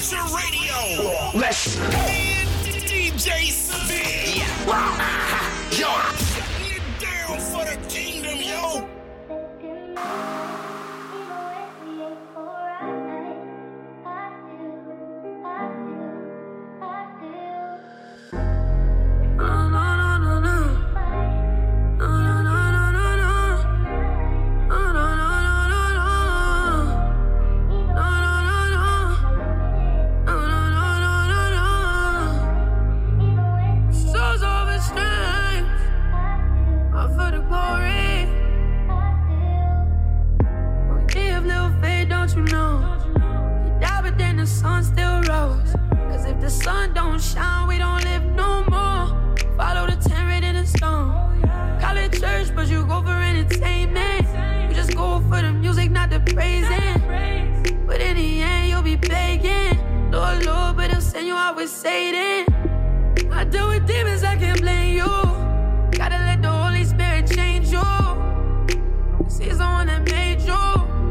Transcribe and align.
Culture 0.00 0.34
Radio. 0.34 1.30
Let's 1.38 1.76
and 1.78 2.48
DJ 2.64 3.50
Severe. 3.50 4.46
Yo, 5.78 5.92
down 6.98 7.38
for 7.38 7.64
the 7.66 7.76
out 61.50 61.56
with 61.56 61.70
Satan. 61.70 62.46
I 63.32 63.44
deal 63.44 63.68
with 63.68 63.86
demons, 63.86 64.22
I 64.22 64.36
can't 64.36 64.60
blame 64.60 64.96
you. 64.96 65.12
Gotta 65.98 66.18
let 66.28 66.42
the 66.42 66.50
Holy 66.50 66.84
Spirit 66.84 67.26
change 67.26 67.68
you. 67.72 67.88
He's 69.24 69.58
the 69.58 69.64
one 69.64 69.86
that 69.88 70.02
made 70.10 70.40
you. 70.42 70.62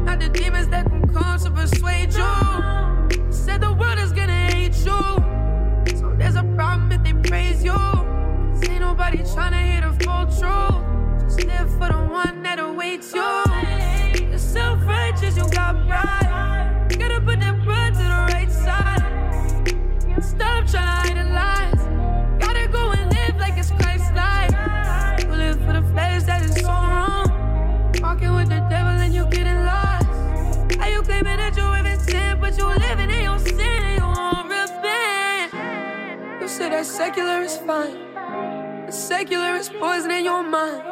Not 0.06 0.20
the 0.20 0.28
demons 0.28 0.68
that 0.68 0.86
can 0.86 1.06
come 1.12 1.38
to 1.38 1.50
persuade 1.50 2.12
you. 2.14 3.32
Said 3.32 3.60
the 3.60 3.72
world 3.72 3.98
is 3.98 4.12
gonna 4.12 4.50
hate 4.52 4.76
you. 4.88 5.02
So 5.98 6.14
there's 6.16 6.36
a 6.36 6.44
problem 6.56 6.92
if 6.92 7.02
they 7.02 7.14
praise 7.28 7.62
you. 7.62 7.72
Cause 7.72 8.68
ain't 8.68 8.80
nobody 8.80 9.18
tryna 9.18 9.62
hear 9.68 9.82
the 9.86 9.92
full 10.02 10.24
truth. 10.38 10.80
Just 11.22 11.44
live 11.44 11.70
for 11.78 11.88
the 11.92 12.02
one 12.22 12.42
that 12.44 12.58
awaits 12.58 13.12
you. 13.12 13.30
You're 14.28 14.38
self 14.38 14.86
righteous, 14.86 15.36
you 15.36 15.46
got 15.50 15.74
pride. 15.86 16.49
Say 36.50 36.68
that 36.68 36.84
secular 36.84 37.42
is 37.42 37.56
fine. 37.58 37.94
The 38.86 38.90
secular 38.90 39.54
is 39.54 39.68
poison 39.68 40.10
in 40.10 40.24
your 40.24 40.42
mind. 40.42 40.82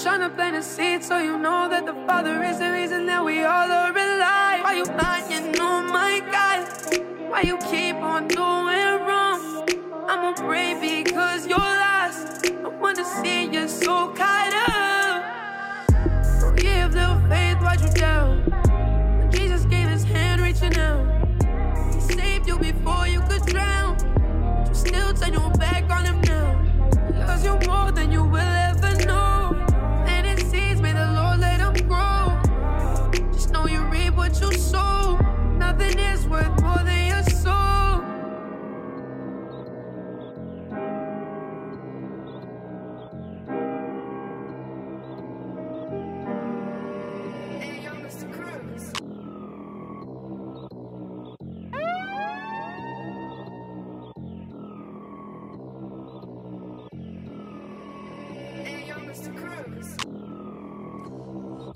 Trying 0.00 0.20
to 0.20 0.30
plant 0.30 0.54
a 0.56 0.62
seed 0.62 1.02
so 1.02 1.18
you 1.18 1.36
know 1.36 1.68
that 1.68 1.84
the 1.84 1.94
Father 2.06 2.44
is 2.44 2.60
the 2.60 2.70
reason 2.70 3.04
that 3.06 3.24
we 3.24 3.40
all 3.40 3.70
are 3.80 3.90
alive. 3.90 4.62
Why 4.62 4.74
you 4.76 4.84
lying? 4.84 5.56
Oh 5.58 5.82
my 5.82 6.20
God. 6.30 6.60
Why 7.28 7.40
you 7.42 7.58
keep 7.58 7.96
on 7.96 8.28
doing 8.28 8.94
wrong? 9.06 9.66
I'ma 10.08 10.34
pray 10.34 10.74
because 10.78 11.44
you're 11.48 11.58
lost. 11.58 12.46
I 12.46 12.68
wanna 12.68 13.04
see 13.04 13.50
your 13.50 13.66
soul 13.66 14.08
caught 14.08 14.54
up. 14.68 14.77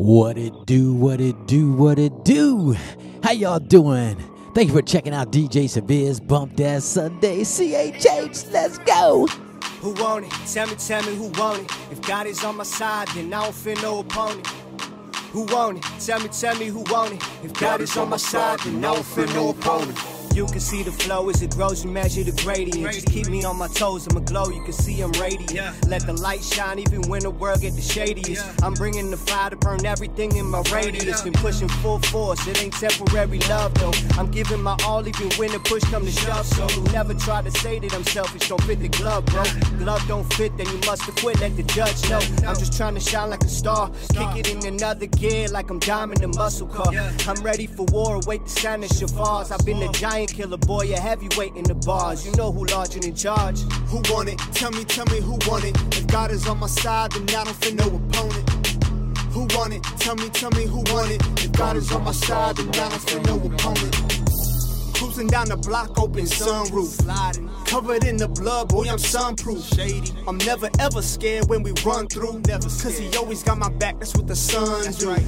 What 0.03 0.37
it 0.37 0.67
do, 0.67 0.93
what 0.93 1.21
it 1.21 1.47
do, 1.47 1.73
what 1.75 1.97
it 1.97 2.25
do. 2.25 2.75
How 3.23 3.31
y'all 3.31 3.61
doing? 3.61 4.17
Thank 4.53 4.67
you 4.67 4.75
for 4.75 4.83
checking 4.83 5.15
out 5.15 5.31
DJ 5.31 5.71
Severe's 5.71 6.19
Bump 6.19 6.57
That 6.57 6.83
Sunday. 6.83 7.43
CHH, 7.43 8.51
let's 8.51 8.79
go. 8.79 9.29
Who 9.81 9.93
want 10.03 10.27
it? 10.27 10.33
Tell 10.53 10.67
me, 10.67 10.75
tell 10.75 11.05
me 11.05 11.15
who 11.15 11.29
want 11.41 11.61
it. 11.61 11.71
If 11.93 12.03
God 12.03 12.27
is 12.27 12.43
on 12.43 12.57
my 12.57 12.65
side, 12.65 13.07
then 13.15 13.33
I 13.33 13.45
don't 13.45 13.55
fear 13.55 13.77
no 13.77 14.01
opponent. 14.01 14.45
Who 15.31 15.45
want 15.45 15.79
it? 15.79 15.85
Tell 16.05 16.19
me, 16.19 16.29
tell 16.31 16.59
me 16.59 16.67
who 16.67 16.81
want 16.91 17.13
it. 17.13 17.23
If 17.45 17.53
God 17.53 17.81
is 17.81 17.97
on 17.97 18.09
my 18.09 18.17
side, 18.17 18.59
then 18.65 18.85
I 18.85 18.95
don't 18.95 19.07
fear 19.07 19.27
no 19.29 19.51
opponent. 19.51 19.97
You 20.35 20.47
can 20.47 20.61
see 20.61 20.83
the 20.83 20.93
flow 20.93 21.29
as 21.29 21.43
it 21.43 21.51
grows, 21.51 21.85
you 21.85 21.91
measure 21.91 22.25
the 22.25 22.33
gradient. 22.43 22.91
Just 22.93 23.07
keep 23.07 23.29
me 23.29 23.45
on 23.45 23.59
my 23.59 23.69
toes, 23.69 24.09
I'ma 24.09 24.21
glow, 24.21 24.49
you 24.49 24.63
can 24.63 24.73
see 24.73 25.03
I'm 25.03 25.13
radiant. 25.13 25.87
Let 25.89 26.07
the 26.07 26.15
light 26.15 26.43
shine 26.43 26.79
even 26.79 27.03
when 27.03 27.23
the 27.23 27.31
world 27.31 27.61
get 27.61 27.75
the 27.75 27.83
shadiest. 27.83 28.43
I'm 28.63 28.73
bringing 28.73 29.11
the 29.11 29.19
fire 29.19 29.51
to 29.51 29.57
burn 29.57 29.85
everything 29.85 30.35
in 30.37 30.47
my 30.47 30.63
radius. 30.73 31.21
Been 31.21 31.35
pushing 31.35 31.69
full 31.69 31.99
force, 31.99 32.47
it 32.47 32.63
ain't 32.63 32.73
temporary 32.73 33.41
love 33.41 33.75
though. 33.75 33.93
I'm 34.19 34.31
giving 34.31 34.63
my 34.63 34.77
all 34.87 35.07
even 35.07 35.31
when 35.33 35.53
the 35.53 35.61
push 35.61 35.83
come 35.85 36.07
to 36.07 36.11
shove. 36.11 36.47
So 36.47 36.67
who 36.69 36.83
never 36.93 37.13
try 37.13 37.43
to 37.43 37.51
say 37.51 37.79
that 37.81 37.93
I'm 37.93 38.05
selfish, 38.05 38.49
don't 38.49 38.63
fit 38.63 38.81
the 38.81 38.89
glove, 38.89 39.27
bro. 39.27 39.45
Glove 39.77 40.03
don't 40.09 40.33
fit, 40.35 40.57
then 40.57 40.67
you 40.67 40.79
must 40.87 41.03
have 41.03 41.17
quit, 41.17 41.41
let 41.41 41.57
the 41.59 41.63
judge 41.65 42.09
know. 42.09 42.21
I'm 42.49 42.57
just 42.57 42.75
trying 42.75 42.95
to 42.95 43.01
shine 43.01 43.29
like 43.29 43.45
a 43.45 43.49
star, 43.49 43.91
kick 44.15 44.37
it 44.37 44.51
in 44.51 44.65
another 44.67 45.07
gear 45.07 45.49
like 45.49 45.69
I'm 45.69 45.79
diamond 45.79 46.23
a 46.25 46.29
muscle 46.29 46.69
car. 46.69 46.91
I'm 47.29 47.43
ready 47.43 47.67
for 47.67 47.85
war, 47.93 48.17
await 48.17 48.45
the 48.45 48.51
sound 48.51 48.85
of 48.85 48.91
shofars. 48.91 49.53
I've 49.53 49.67
been 49.67 49.83
a 49.83 49.93
giant 49.93 50.22
killer, 50.27 50.57
boy, 50.57 50.93
a 50.93 50.99
heavyweight 50.99 51.57
in 51.57 51.65
the 51.65 51.75
bars. 51.75 52.27
You 52.27 52.33
know 52.33 52.53
who 52.53 52.65
large 52.67 52.95
and 52.95 53.05
in 53.05 53.15
charge. 53.15 53.61
Who 53.89 54.03
want 54.13 54.29
it? 54.29 54.39
Tell 54.53 54.71
me, 54.71 54.85
tell 54.85 55.07
me 55.07 55.21
who 55.21 55.39
want 55.49 55.65
it. 55.65 55.77
If 55.97 56.07
God 56.07 56.31
is 56.31 56.47
on 56.47 56.59
my 56.59 56.67
side, 56.67 57.13
then 57.13 57.23
I 57.37 57.45
don't 57.45 57.57
fear 57.57 57.75
no 57.75 57.87
opponent. 57.87 58.49
Who 59.33 59.47
want 59.57 59.73
it? 59.75 59.83
Tell 59.99 60.17
me, 60.17 60.29
tell 60.29 60.51
me 60.51 60.67
who 60.67 60.79
want 60.93 61.11
it. 61.11 61.23
If 61.45 61.53
God 61.53 61.77
is 61.77 61.91
on 61.93 62.05
my 62.05 62.13
side, 62.13 62.57
then 62.57 62.69
I 62.69 62.89
don't 62.89 63.01
fear 63.01 63.21
no 63.23 63.37
opponent. 63.37 64.13
Cruising 64.95 65.27
down 65.27 65.49
the 65.49 65.57
block, 65.57 65.99
open 65.99 66.25
sunroof. 66.25 67.03
Sliding. 67.03 67.51
Covered 67.67 68.05
in 68.05 68.17
the 68.17 68.29
blood, 68.29 68.69
boy, 68.69 68.89
I'm 68.89 68.99
sunproof. 68.99 69.65
Shady. 69.75 70.13
I'm 70.29 70.39
never 70.39 70.69
ever 70.79 71.03
scared 71.03 71.49
when 71.49 71.63
we 71.63 71.73
run 71.85 72.07
through. 72.07 72.41
Never 72.47 72.65
Cause 72.65 72.99
he 72.99 73.17
always 73.17 73.43
got 73.43 73.59
my 73.59 73.71
back, 73.71 73.99
that's 73.99 74.15
what 74.15 74.27
the 74.27 74.37
sun's 74.37 75.05
right. 75.05 75.25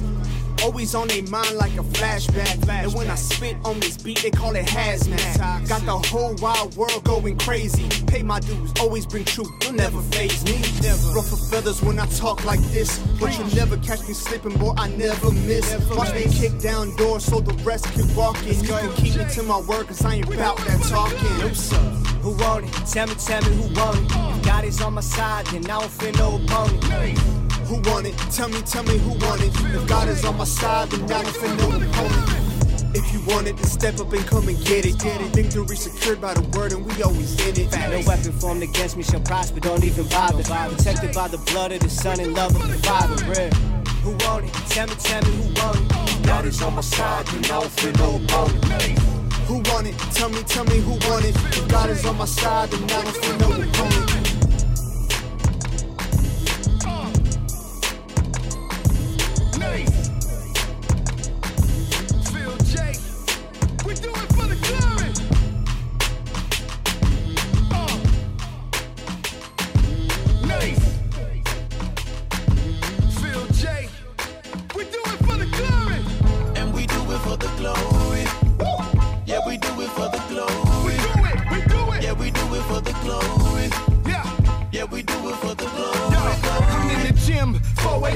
Always 0.63 0.95
on 0.95 1.07
their 1.07 1.23
mind 1.23 1.55
like 1.57 1.73
a 1.73 1.83
flashback. 1.83 2.67
And 2.69 2.93
when 2.93 3.09
I 3.09 3.15
spit 3.15 3.57
on 3.63 3.79
this 3.79 3.97
beat, 3.97 4.21
they 4.21 4.31
call 4.31 4.55
it 4.55 4.65
hazmat. 4.65 5.67
Got 5.67 5.85
the 5.85 5.97
whole 6.09 6.35
wild 6.35 6.75
world 6.75 7.03
going 7.03 7.37
crazy. 7.37 7.87
Pay 8.07 8.23
my 8.23 8.39
dues, 8.39 8.71
always 8.79 9.05
bring 9.05 9.25
truth, 9.25 9.49
you'll 9.61 9.73
never 9.73 10.01
phase 10.01 10.43
me. 10.45 10.57
Never. 10.81 11.15
Ruffle 11.15 11.37
feathers 11.37 11.81
when 11.81 11.99
I 11.99 12.05
talk 12.07 12.45
like 12.45 12.61
this. 12.71 12.99
But 13.19 13.37
you 13.37 13.55
never 13.55 13.77
catch 13.77 14.07
me 14.07 14.13
slipping, 14.13 14.57
boy, 14.57 14.73
I 14.77 14.89
never 14.89 15.31
miss. 15.31 15.71
Never 15.71 15.95
Watch 15.95 16.13
me 16.13 16.25
kick 16.31 16.59
down 16.59 16.95
doors 16.95 17.25
so 17.25 17.39
the 17.39 17.53
rest 17.63 17.85
can 17.93 18.13
walk 18.15 18.41
in. 18.43 18.59
You 18.61 18.69
can 18.69 18.93
keep 18.95 19.15
me 19.15 19.25
to 19.25 19.43
my 19.43 19.59
word, 19.61 19.87
cause 19.87 20.03
I 20.03 20.15
ain't 20.15 20.33
about 20.33 20.57
that 20.57 20.81
talking. 20.83 21.39
No, 21.39 21.53
sir. 21.53 21.77
Who 22.21 22.31
want 22.37 22.65
it? 22.65 22.73
Tell 22.87 23.07
me, 23.07 23.15
tell 23.15 23.41
me 23.41 23.55
who 23.55 23.73
want 23.79 23.97
it. 23.99 24.37
If 24.37 24.45
God 24.45 24.65
is 24.65 24.81
on 24.81 24.93
my 24.95 25.01
side, 25.01 25.45
then 25.47 25.63
I 25.65 25.79
don't 25.79 25.91
feel 25.91 26.13
no 26.13 26.43
opponent. 26.43 27.44
Who 27.75 27.91
want 27.91 28.07
it? 28.07 28.15
Tell 28.31 28.47
me, 28.47 28.61
tell 28.61 28.83
me 28.83 28.97
who 28.97 29.09
want 29.25 29.41
it. 29.41 29.51
If 29.75 29.85
God 29.85 30.07
is 30.07 30.23
on 30.23 30.37
my 30.37 30.45
side, 30.45 30.89
then 30.91 31.11
I 31.11 31.23
don't 31.23 31.35
fear 31.35 31.55
no 31.55 31.67
opponent. 31.75 32.95
If 32.95 33.11
you 33.11 33.19
want 33.27 33.47
it, 33.47 33.57
then 33.57 33.65
step 33.65 33.99
up 33.99 34.13
and 34.13 34.25
come 34.25 34.47
and 34.47 34.57
get 34.65 34.85
it. 34.85 34.97
Get 34.97 35.19
it. 35.19 35.35
Victory 35.35 35.75
secured 35.75 36.21
by 36.21 36.35
the 36.35 36.57
word, 36.57 36.71
and 36.71 36.85
we 36.85 37.03
always 37.03 37.35
in 37.45 37.59
it. 37.59 37.71
No 37.73 38.01
weapon 38.07 38.31
formed 38.31 38.63
against 38.63 38.95
me 38.95 39.03
shall 39.03 39.19
prosper, 39.19 39.59
don't 39.59 39.83
even 39.83 40.07
bother. 40.07 40.41
Protected 40.43 41.13
by 41.13 41.27
the 41.27 41.37
blood 41.51 41.73
of 41.73 41.81
the 41.81 41.89
Son 41.89 42.21
and 42.21 42.33
love 42.33 42.55
of 42.55 42.65
the 42.65 42.77
Father. 42.87 43.15
Real. 43.25 43.51
Who 44.03 44.11
want 44.23 44.45
it? 44.45 44.53
Tell 44.71 44.87
me, 44.87 44.95
tell 44.95 45.21
me 45.23 45.31
who 45.35 45.47
want 45.59 45.77
it. 45.81 46.25
God 46.25 46.45
is 46.45 46.61
on 46.61 46.75
my 46.75 46.81
side, 46.81 47.27
then 47.27 47.43
I 47.43 47.59
don't 47.59 47.71
fear 47.71 47.91
no 47.99 48.15
opponent. 48.15 48.99
Who 49.47 49.55
want 49.69 49.87
it? 49.87 49.97
Tell 50.15 50.29
me, 50.29 50.41
tell 50.43 50.63
me 50.63 50.79
who 50.79 50.91
want 51.09 51.25
it. 51.25 51.35
If 51.35 51.67
God 51.67 51.89
is 51.89 52.05
on 52.05 52.17
my 52.17 52.25
side, 52.25 52.69
then 52.71 52.83
I 52.83 53.03
don't 53.03 53.17
feel 53.17 53.37
no 53.39 53.51
opponent. 53.61 54.34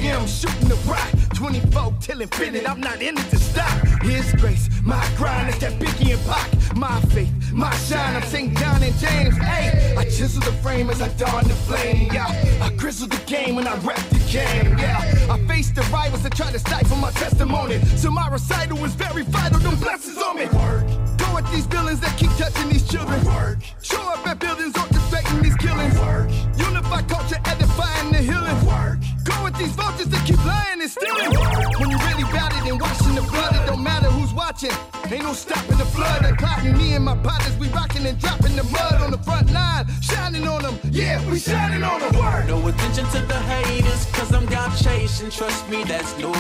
a.m. 0.06 0.28
shooting 0.28 0.68
the 0.68 0.76
rock. 0.88 1.10
24 1.34 1.94
till 2.02 2.22
infinite, 2.22 2.70
I'm 2.70 2.82
not 2.82 3.02
in 3.02 3.18
it 3.18 3.30
to 3.30 3.38
stop. 3.38 3.72
His 4.02 4.32
grace, 4.34 4.70
my 4.84 5.08
grind, 5.16 5.50
it's 5.50 5.60
that 5.60 5.74
Biggie 5.74 6.14
and 6.14 6.26
Pac. 6.26 6.76
My 6.76 7.00
faith, 7.14 7.32
my 7.52 7.74
shine, 7.78 8.16
I'm 8.16 8.24
St. 8.24 8.58
John 8.58 8.84
and 8.84 8.96
James. 8.96 9.36
Hey, 9.38 9.96
I 9.98 10.04
chisel 10.06 10.42
the 10.42 10.52
frame 10.64 10.90
as 10.90 11.02
I 11.02 11.08
dawn 11.10 11.44
the 11.46 11.54
flame. 11.68 12.10
Yeah, 12.14 12.28
I 12.62 12.70
grizzle 12.76 13.08
the 13.08 13.22
game 13.26 13.56
when 13.56 13.68
I 13.68 13.76
rap 13.78 14.04
the 14.10 14.20
game. 14.32 14.78
Yeah, 14.78 15.00
I 15.30 15.38
face 15.48 15.72
the 15.72 15.82
rivals 15.94 16.24
that 16.24 16.36
try 16.36 16.52
to 16.52 16.60
stifle 16.60 16.98
my 16.98 17.12
testimony. 17.12 17.80
So 17.98 18.12
my 18.12 18.28
recital 18.30 18.78
was 18.78 18.94
very 18.96 19.24
vital, 19.24 19.60
them 19.60 19.78
blessings 19.80 20.18
on 20.18 20.36
me. 20.38 20.46
Work. 20.46 20.88
Go 21.18 21.38
at 21.38 21.50
these 21.52 21.66
villains 21.66 22.00
that 22.02 22.18
keep 22.18 22.32
touching 22.38 22.70
these 22.70 22.88
children. 22.88 23.24
Work. 23.26 23.60
Show 23.82 24.02
up 24.14 24.28
at 24.28 24.40
buildings 24.40 24.74
orchestrating 24.74 25.42
these 25.42 25.56
killings. 25.56 25.98
Work. 26.00 26.30
Unify 26.58 27.02
culture, 27.04 27.40
edifying 27.46 28.12
the 28.12 28.20
healing. 28.20 28.66
Work. 28.66 29.00
Go 29.24 29.44
with 29.44 29.58
these 29.58 29.74
vultures 29.74 30.08
that 30.10 30.26
keep 30.26 30.44
lying 30.46 30.82
and 30.82 30.90
stealing. 30.90 31.32
When 31.80 31.90
you 31.92 31.98
really 31.98 32.24
bout 32.32 32.52
it 32.58 32.64
and 32.70 32.80
washing 32.80 33.16
the 33.16 33.22
blood, 33.22 33.56
it 33.56 33.66
don't 33.66 33.84
matter 33.84 34.10
who's 34.10 34.34
watching. 34.34 34.72
Ain't 35.12 35.24
no 35.24 35.34
stopping 35.34 35.78
the 35.78 35.86
flood. 35.86 36.26
And 36.26 36.38
plotting 36.38 36.78
me 36.78 36.94
and 36.94 37.06
my 37.06 37.18
partners, 37.18 37.56
we 37.58 37.68
rocking 37.70 38.06
and 38.06 38.18
dropping 38.20 38.56
the 38.56 38.64
mud 38.64 39.02
on 39.02 39.12
the 39.12 39.18
front 39.20 39.52
line. 39.52 39.86
Shining 40.02 40.48
on 40.48 40.62
them. 40.62 40.80
Yeah, 40.92 41.18
we 41.30 41.40
shining 41.40 41.84
on 41.84 42.00
them. 42.02 42.16
Work. 42.18 42.48
No 42.48 42.68
attention 42.68 43.06
to 43.16 43.20
the 43.26 43.40
haters, 43.52 44.06
cause 44.14 44.34
I'm 44.34 44.46
God 44.46 44.76
chasing. 44.78 45.30
Trust 45.32 45.70
me, 45.70 45.84
that's 45.84 46.18
no 46.18 46.32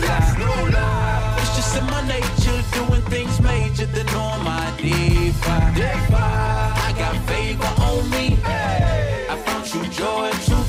That's 0.00 0.38
lie. 0.38 0.44
no 0.44 0.70
lie. 0.70 1.36
It's 1.40 1.56
just 1.56 1.76
in 1.78 1.84
my 1.86 2.02
nature, 2.06 2.60
doing 2.72 3.02
things 3.02 3.40
major 3.40 3.86
than 3.86 4.08
all 4.14 4.38
my 4.40 4.66
defy. 4.78 6.18
I 6.86 6.94
got 6.98 7.16
favor 7.26 7.72
on 7.82 8.10
me. 8.10 8.38
I 8.44 9.36
found 9.44 9.64
true 9.66 9.86
joy 9.88 10.30
and 10.32 10.42
true 10.46 10.67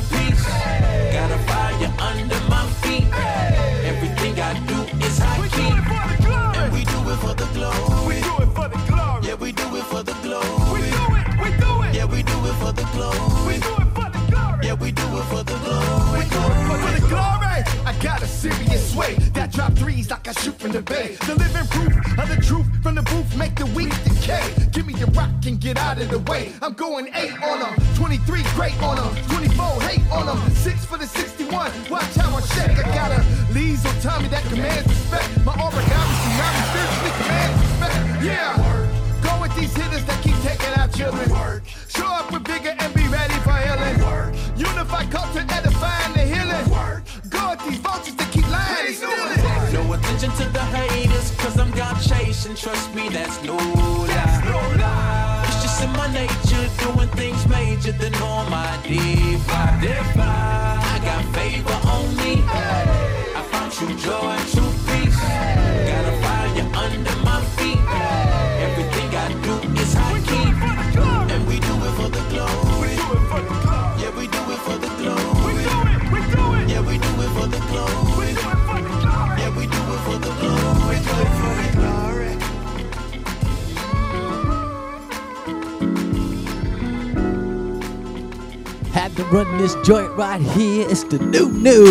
threes 20.09 20.17
like 20.17 20.27
I 20.27 20.41
shoot 20.41 20.59
from 20.59 20.71
the 20.71 20.81
bay. 20.81 21.17
The 21.25 21.35
living 21.35 21.67
proof 21.67 21.93
of 22.17 22.29
the 22.29 22.41
truth 22.41 22.67
from 22.83 22.95
the 22.95 23.01
booth 23.03 23.37
make 23.37 23.55
the 23.55 23.65
weak 23.67 23.93
decay. 24.03 24.43
Give 24.71 24.85
me 24.85 24.93
the 24.93 25.07
rock 25.07 25.29
and 25.45 25.59
get 25.59 25.77
out 25.77 26.01
of 26.01 26.09
the 26.09 26.19
way. 26.19 26.51
I'm 26.61 26.73
going 26.73 27.07
eight 27.15 27.33
on 27.43 27.59
them, 27.59 27.75
23 27.95 28.43
great 28.55 28.81
on 28.81 28.97
them, 28.97 29.11
24 29.29 29.81
hate 29.81 30.11
on 30.11 30.25
them, 30.25 30.39
six 30.55 30.85
for 30.85 30.97
the 30.97 31.07
61. 31.07 31.71
Watch 31.89 32.15
how 32.15 32.35
I 32.35 32.41
shake. 32.41 32.77
I 32.77 32.83
got 32.95 33.11
a 33.11 33.19
on 33.19 33.95
Tommy 34.01 34.27
that 34.29 34.43
commands 34.49 34.87
respect. 34.87 35.29
My 35.45 35.53
origami 35.53 36.15
tsunami 36.23 36.61
spiritually 36.69 37.13
commands 37.21 37.57
respect. 37.63 38.23
Yeah. 38.23 38.55
Go 39.21 39.41
with 39.41 39.55
these 39.55 39.73
hitters 39.75 40.05
that 40.05 40.21
keep 40.23 40.35
taking 40.41 40.73
out 40.79 40.93
children. 40.93 41.29
Work. 41.29 41.63
Show 41.87 42.07
up 42.07 42.31
with 42.31 42.43
bigger 42.43 42.75
and 42.77 42.93
be 42.93 43.07
ready 43.07 43.37
for 43.45 43.55
healing. 43.65 43.99
Unify 44.57 45.05
culture, 45.05 45.45
edifying 45.49 45.68
attention 50.19 50.45
to 50.45 50.51
the 50.51 50.59
haters, 50.59 51.31
cause 51.37 51.57
I'm 51.57 51.71
God 51.71 51.95
chasing. 52.01 52.55
Trust 52.55 52.93
me, 52.93 53.07
that's 53.07 53.41
no 53.43 53.55
lie. 53.55 55.43
It's 55.47 55.61
just 55.63 55.81
in 55.81 55.91
my 55.93 56.11
nature, 56.11 56.67
doing 56.83 57.07
things 57.09 57.47
major 57.47 57.93
than 57.93 58.13
all 58.15 58.43
my 58.49 58.67
defy. 58.83 59.79
I 60.93 60.99
got 61.05 61.23
favor 61.33 61.79
on 61.87 62.17
me. 62.17 62.43
I 63.39 63.41
found 63.51 63.71
true 63.71 63.95
joy 63.95 64.35
and 64.35 64.47
true 64.51 64.73
peace. 64.87 65.19
Got 65.89 66.05
a 66.11 66.15
fire 66.21 66.67
under 66.83 67.15
my 67.23 67.39
to 89.19 89.25
run 89.25 89.57
this 89.57 89.75
joint 89.83 90.09
right 90.15 90.41
here. 90.41 90.87
It's 90.89 91.03
the 91.03 91.19
new 91.19 91.51
new. 91.51 91.83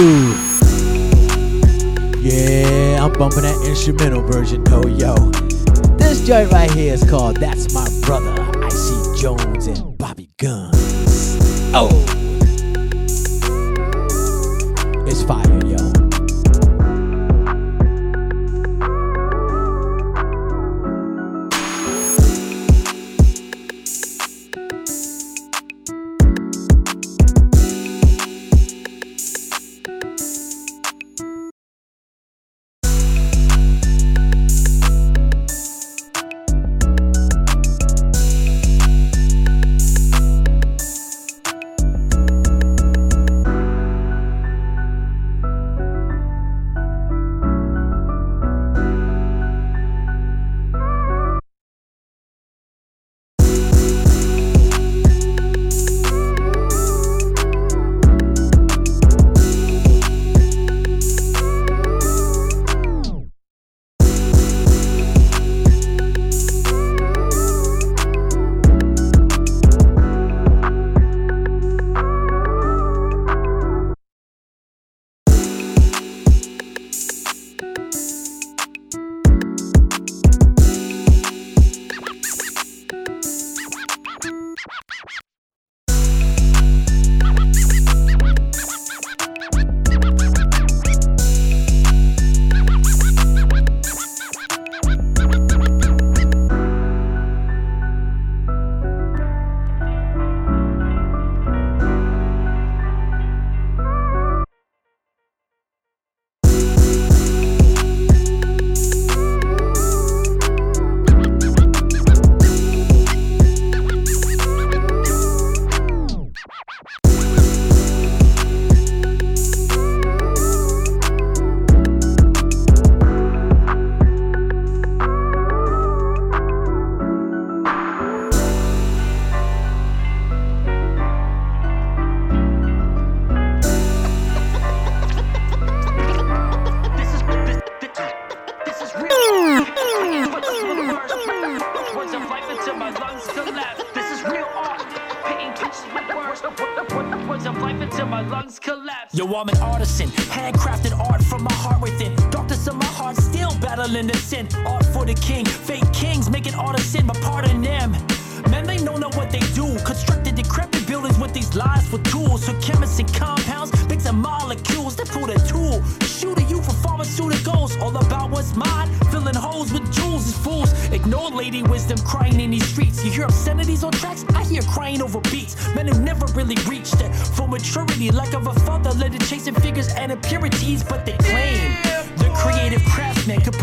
Yeah, 2.21 3.05
I'm 3.05 3.13
bumping 3.13 3.43
that 3.43 3.63
instrumental 3.67 4.23
version. 4.23 4.65
Oh, 4.69 4.87
yo. 4.87 5.15
This 5.99 6.27
joint 6.27 6.51
right 6.53 6.71
here 6.71 6.95
is 6.95 7.09
called 7.09 7.37
That's 7.37 7.75
My 7.75 7.87
Brother, 8.03 8.35
Icy 8.65 9.21
Jones 9.21 9.67
and 9.67 9.99
Bobby 9.99 10.31
Guns. 10.39 11.37
Oh. 11.75 11.91
It's 15.07 15.23
fire, 15.23 15.67
yo. 15.67 15.98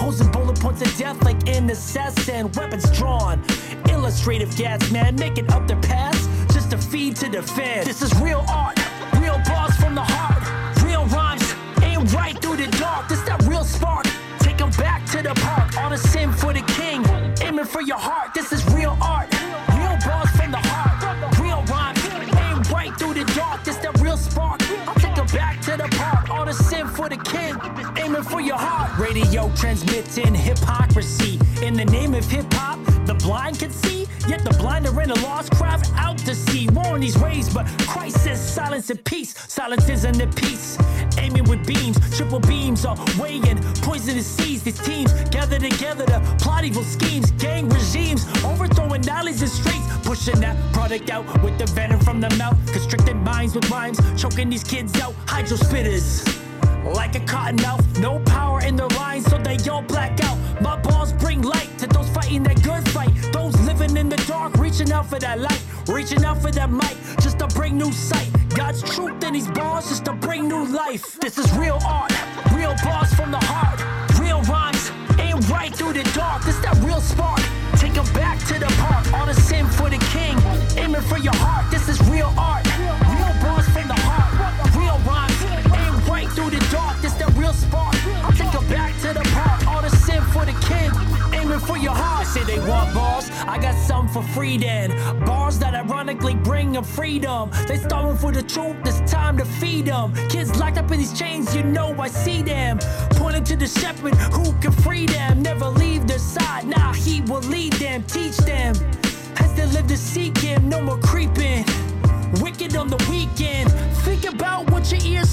Composing 0.05 0.31
bullet 0.31 0.59
points 0.59 0.81
of 0.83 0.97
death 0.97 1.19
like 1.23 1.35
assassin. 1.47 2.51
Weapons 2.51 2.91
drawn. 2.91 3.41
Illustrative 3.89 4.55
gas, 4.55 4.91
man, 4.91 5.15
making 5.15 5.51
up 5.51 5.67
their 5.67 5.81
past 5.81 6.29
just 6.53 6.69
to 6.69 6.77
feed 6.77 7.15
to 7.15 7.27
the 7.27 7.41
fed. 7.41 7.87
This 7.87 8.03
is 8.03 8.13
real 8.21 8.45
art, 8.47 8.77
real 9.19 9.39
bars 9.47 9.75
from 9.77 9.95
the 9.95 10.03
heart, 10.03 10.43
real 10.83 11.05
rhymes, 11.05 11.55
ain't 11.81 12.13
right 12.13 12.39
through 12.39 12.57
the 12.57 12.67
dark. 12.77 13.07
This 13.09 13.21
that 13.21 13.41
real 13.47 13.63
spark. 13.63 14.05
Take 14.39 14.55
Take 14.57 14.67
'em 14.67 14.71
back 14.77 15.05
to 15.07 15.21
the 15.21 15.33
park, 15.41 15.75
all 15.77 15.89
the 15.89 15.97
sin 15.97 16.31
for 16.31 16.53
the 16.53 16.61
king, 16.79 17.03
aiming 17.41 17.65
for 17.65 17.81
your 17.81 17.97
heart. 17.97 18.33
This 18.33 18.53
is 18.53 18.63
real 18.73 18.95
art, 19.01 19.27
real 19.75 19.97
bars 20.05 20.29
from 20.37 20.51
the 20.51 20.63
heart, 20.71 20.95
real 21.41 21.61
rhymes, 21.63 21.99
ain't 22.45 22.71
right 22.71 22.93
through 22.97 23.15
the 23.15 23.25
dark. 23.33 23.65
This 23.65 23.75
that 23.83 23.99
real 23.99 24.15
spark. 24.15 24.59
Take 25.01 25.15
back 25.33 25.59
to 25.67 25.75
the 25.75 25.89
park, 25.97 26.29
all 26.29 26.45
the 26.45 26.53
sin 26.53 26.87
for 26.87 27.09
the 27.09 27.17
king, 27.17 27.44
aiming 28.15 28.29
for 28.29 28.41
your 28.41 28.57
heart. 28.57 28.97
Radio 28.97 29.51
transmitting 29.55 30.33
hypocrisy 30.33 31.39
in 31.61 31.73
the 31.73 31.85
name 31.85 32.13
of 32.13 32.25
hip 32.25 32.45
hop. 32.53 32.79
The 33.05 33.13
blind 33.15 33.59
can 33.59 33.71
see, 33.71 34.07
yet 34.27 34.43
the 34.43 34.55
blind 34.57 34.87
are 34.87 35.01
in 35.01 35.11
a 35.11 35.19
lost 35.21 35.51
craft 35.55 35.91
out 35.95 36.17
to 36.19 36.33
sea. 36.33 36.67
War 36.69 36.95
in 36.95 37.01
these 37.01 37.17
ways, 37.17 37.53
but 37.53 37.65
Christ 37.87 38.23
says 38.23 38.39
silence 38.39 38.89
and 38.89 39.03
peace. 39.05 39.35
Silence 39.51 39.87
isn't 39.89 40.21
a 40.21 40.27
peace. 40.27 40.77
Aiming 41.17 41.43
with 41.45 41.65
beams, 41.65 41.97
triple 42.15 42.39
beams 42.39 42.85
are 42.85 42.97
weighing 43.19 43.57
poisonous 43.81 44.27
seas. 44.27 44.63
These 44.63 44.79
teams 44.79 45.11
gather 45.29 45.59
together 45.59 46.05
to 46.05 46.19
plot 46.39 46.63
evil 46.63 46.83
schemes, 46.83 47.31
gang 47.31 47.69
regimes, 47.69 48.25
overthrowing 48.43 49.07
alleys 49.07 49.41
and 49.41 49.51
streets, 49.51 49.85
pushing 50.03 50.39
that 50.39 50.57
product 50.73 51.09
out 51.09 51.25
with 51.43 51.57
the 51.57 51.65
venom 51.67 51.99
from 51.99 52.21
the 52.21 52.29
mouth. 52.35 52.57
constricting 52.71 53.23
minds 53.23 53.55
with 53.55 53.69
rhymes, 53.69 53.99
choking 54.19 54.49
these 54.49 54.63
kids 54.63 54.99
out. 54.99 55.13
Hydro 55.27 55.57
spitters 55.57 56.44
like 56.93 57.15
a 57.15 57.19
cotton 57.21 57.57
mouth. 57.61 57.83
No 57.99 58.19
power 58.19 58.61
in 58.61 58.75
their 58.75 58.87
lines, 58.89 59.25
so 59.25 59.37
they 59.37 59.57
all 59.69 59.81
black 59.81 60.23
out. 60.23 60.37
My 60.61 60.77
balls 60.77 61.13
bring 61.13 61.41
light 61.41 61.69
to 61.79 61.87
those 61.87 62.09
fighting 62.09 62.43
that 62.43 62.61
good 62.63 62.87
fight. 62.89 63.11
Those 63.33 63.59
living 63.61 63.97
in 63.97 64.09
the 64.09 64.17
dark, 64.27 64.55
reaching 64.57 64.91
out 64.91 65.07
for 65.09 65.19
that 65.19 65.39
light, 65.39 65.61
reaching 65.87 66.23
out 66.23 66.41
for 66.41 66.51
that 66.51 66.69
mic, 66.71 66.95
just 67.21 67.39
to 67.39 67.47
bring 67.47 67.77
new 67.77 67.91
sight. 67.91 68.29
God's 68.49 68.81
truth 68.95 69.23
in 69.23 69.33
these 69.33 69.47
bars, 69.47 69.89
just 69.89 70.05
to 70.05 70.13
bring 70.13 70.47
new 70.47 70.65
life. 70.65 71.19
This 71.19 71.37
is 71.37 71.51
real 71.57 71.79
art, 71.85 72.13
real 72.53 72.73
bars 72.83 73.13
from 73.13 73.31
the 73.31 73.43
heart, 73.43 73.79
real 74.19 74.41
rhymes, 74.43 74.91
ain't 75.19 75.49
right 75.49 75.75
through 75.75 75.93
the 75.93 76.03
dark. 76.13 76.43
This 76.43 76.57
that 76.59 76.77
real 76.83 77.01
spark. 77.01 77.41
Take 77.77 77.97
'em 77.97 78.05
back 78.13 78.39
to 78.47 78.57
the 78.57 78.71
park, 78.79 79.03
all 79.13 79.25
the 79.25 79.33
sin 79.33 79.65
for 79.67 79.89
the 79.89 79.99
king, 80.15 80.35
aiming 80.77 81.01
for 81.01 81.17
your 81.17 81.35
heart. 81.35 81.69
This 81.69 81.89
is 81.89 81.99
real 82.09 82.33
art, 82.37 82.65
through 86.35 86.49
the 86.49 86.63
dark. 86.69 87.01
This 87.01 87.13
that 87.13 87.33
real 87.35 87.53
spark. 87.53 87.95
I'll 88.23 88.31
take 88.33 88.53
'em 88.53 88.67
back 88.67 88.91
to 89.01 89.13
the 89.13 89.23
park, 89.33 89.67
all 89.67 89.81
the 89.81 89.89
sin 90.05 90.21
for 90.33 90.43
the 90.45 90.55
king, 90.69 90.91
aiming 91.33 91.59
for 91.59 91.77
your 91.77 91.95
heart. 91.95 92.27
Say 92.27 92.43
they 92.43 92.59
want 92.59 92.93
bars, 92.93 93.31
I 93.47 93.57
got 93.57 93.75
some 93.87 94.07
for 94.09 94.23
free 94.35 94.57
then. 94.57 94.87
Bars 95.25 95.57
that 95.59 95.73
ironically 95.73 96.35
bring 96.35 96.73
them 96.73 96.83
freedom. 96.83 97.49
They 97.67 97.77
starving 97.77 98.17
for 98.17 98.31
the 98.31 98.43
truth, 98.43 98.75
it's 98.85 98.99
time 99.09 99.37
to 99.37 99.45
feed 99.45 99.85
them. 99.85 100.13
Kids 100.29 100.51
locked 100.59 100.77
up 100.77 100.91
in 100.91 100.99
these 100.99 101.13
chains, 101.13 101.55
you 101.55 101.63
know 101.63 101.95
I 102.07 102.09
see 102.09 102.41
them. 102.41 102.79
Pointing 103.11 103.45
to 103.45 103.55
the 103.55 103.67
shepherd 103.67 104.15
who 104.35 104.45
can 104.61 104.73
free 104.85 105.05
them. 105.05 105.41
Never 105.41 105.69
leave 105.69 106.05
their 106.07 106.23
side, 106.35 106.65
nah, 106.67 106.93
he 106.93 107.21
will 107.21 107.45
lead 107.55 107.73
them, 107.73 108.03
teach 108.03 108.37
them. 108.37 108.73
As 109.37 109.53
they 109.53 109.67
live 109.67 109.87
to 109.87 109.97
seek 109.97 110.37
him, 110.37 110.69
no 110.69 110.81
more 110.81 110.99
creeping. 111.11 111.63
Wicked 112.41 112.75
on 112.75 112.87
the 112.89 113.01
weekend. 113.09 113.71
Think 114.03 114.25
about 114.25 114.69
what 114.71 114.91
your 114.91 115.01
ears 115.05 115.24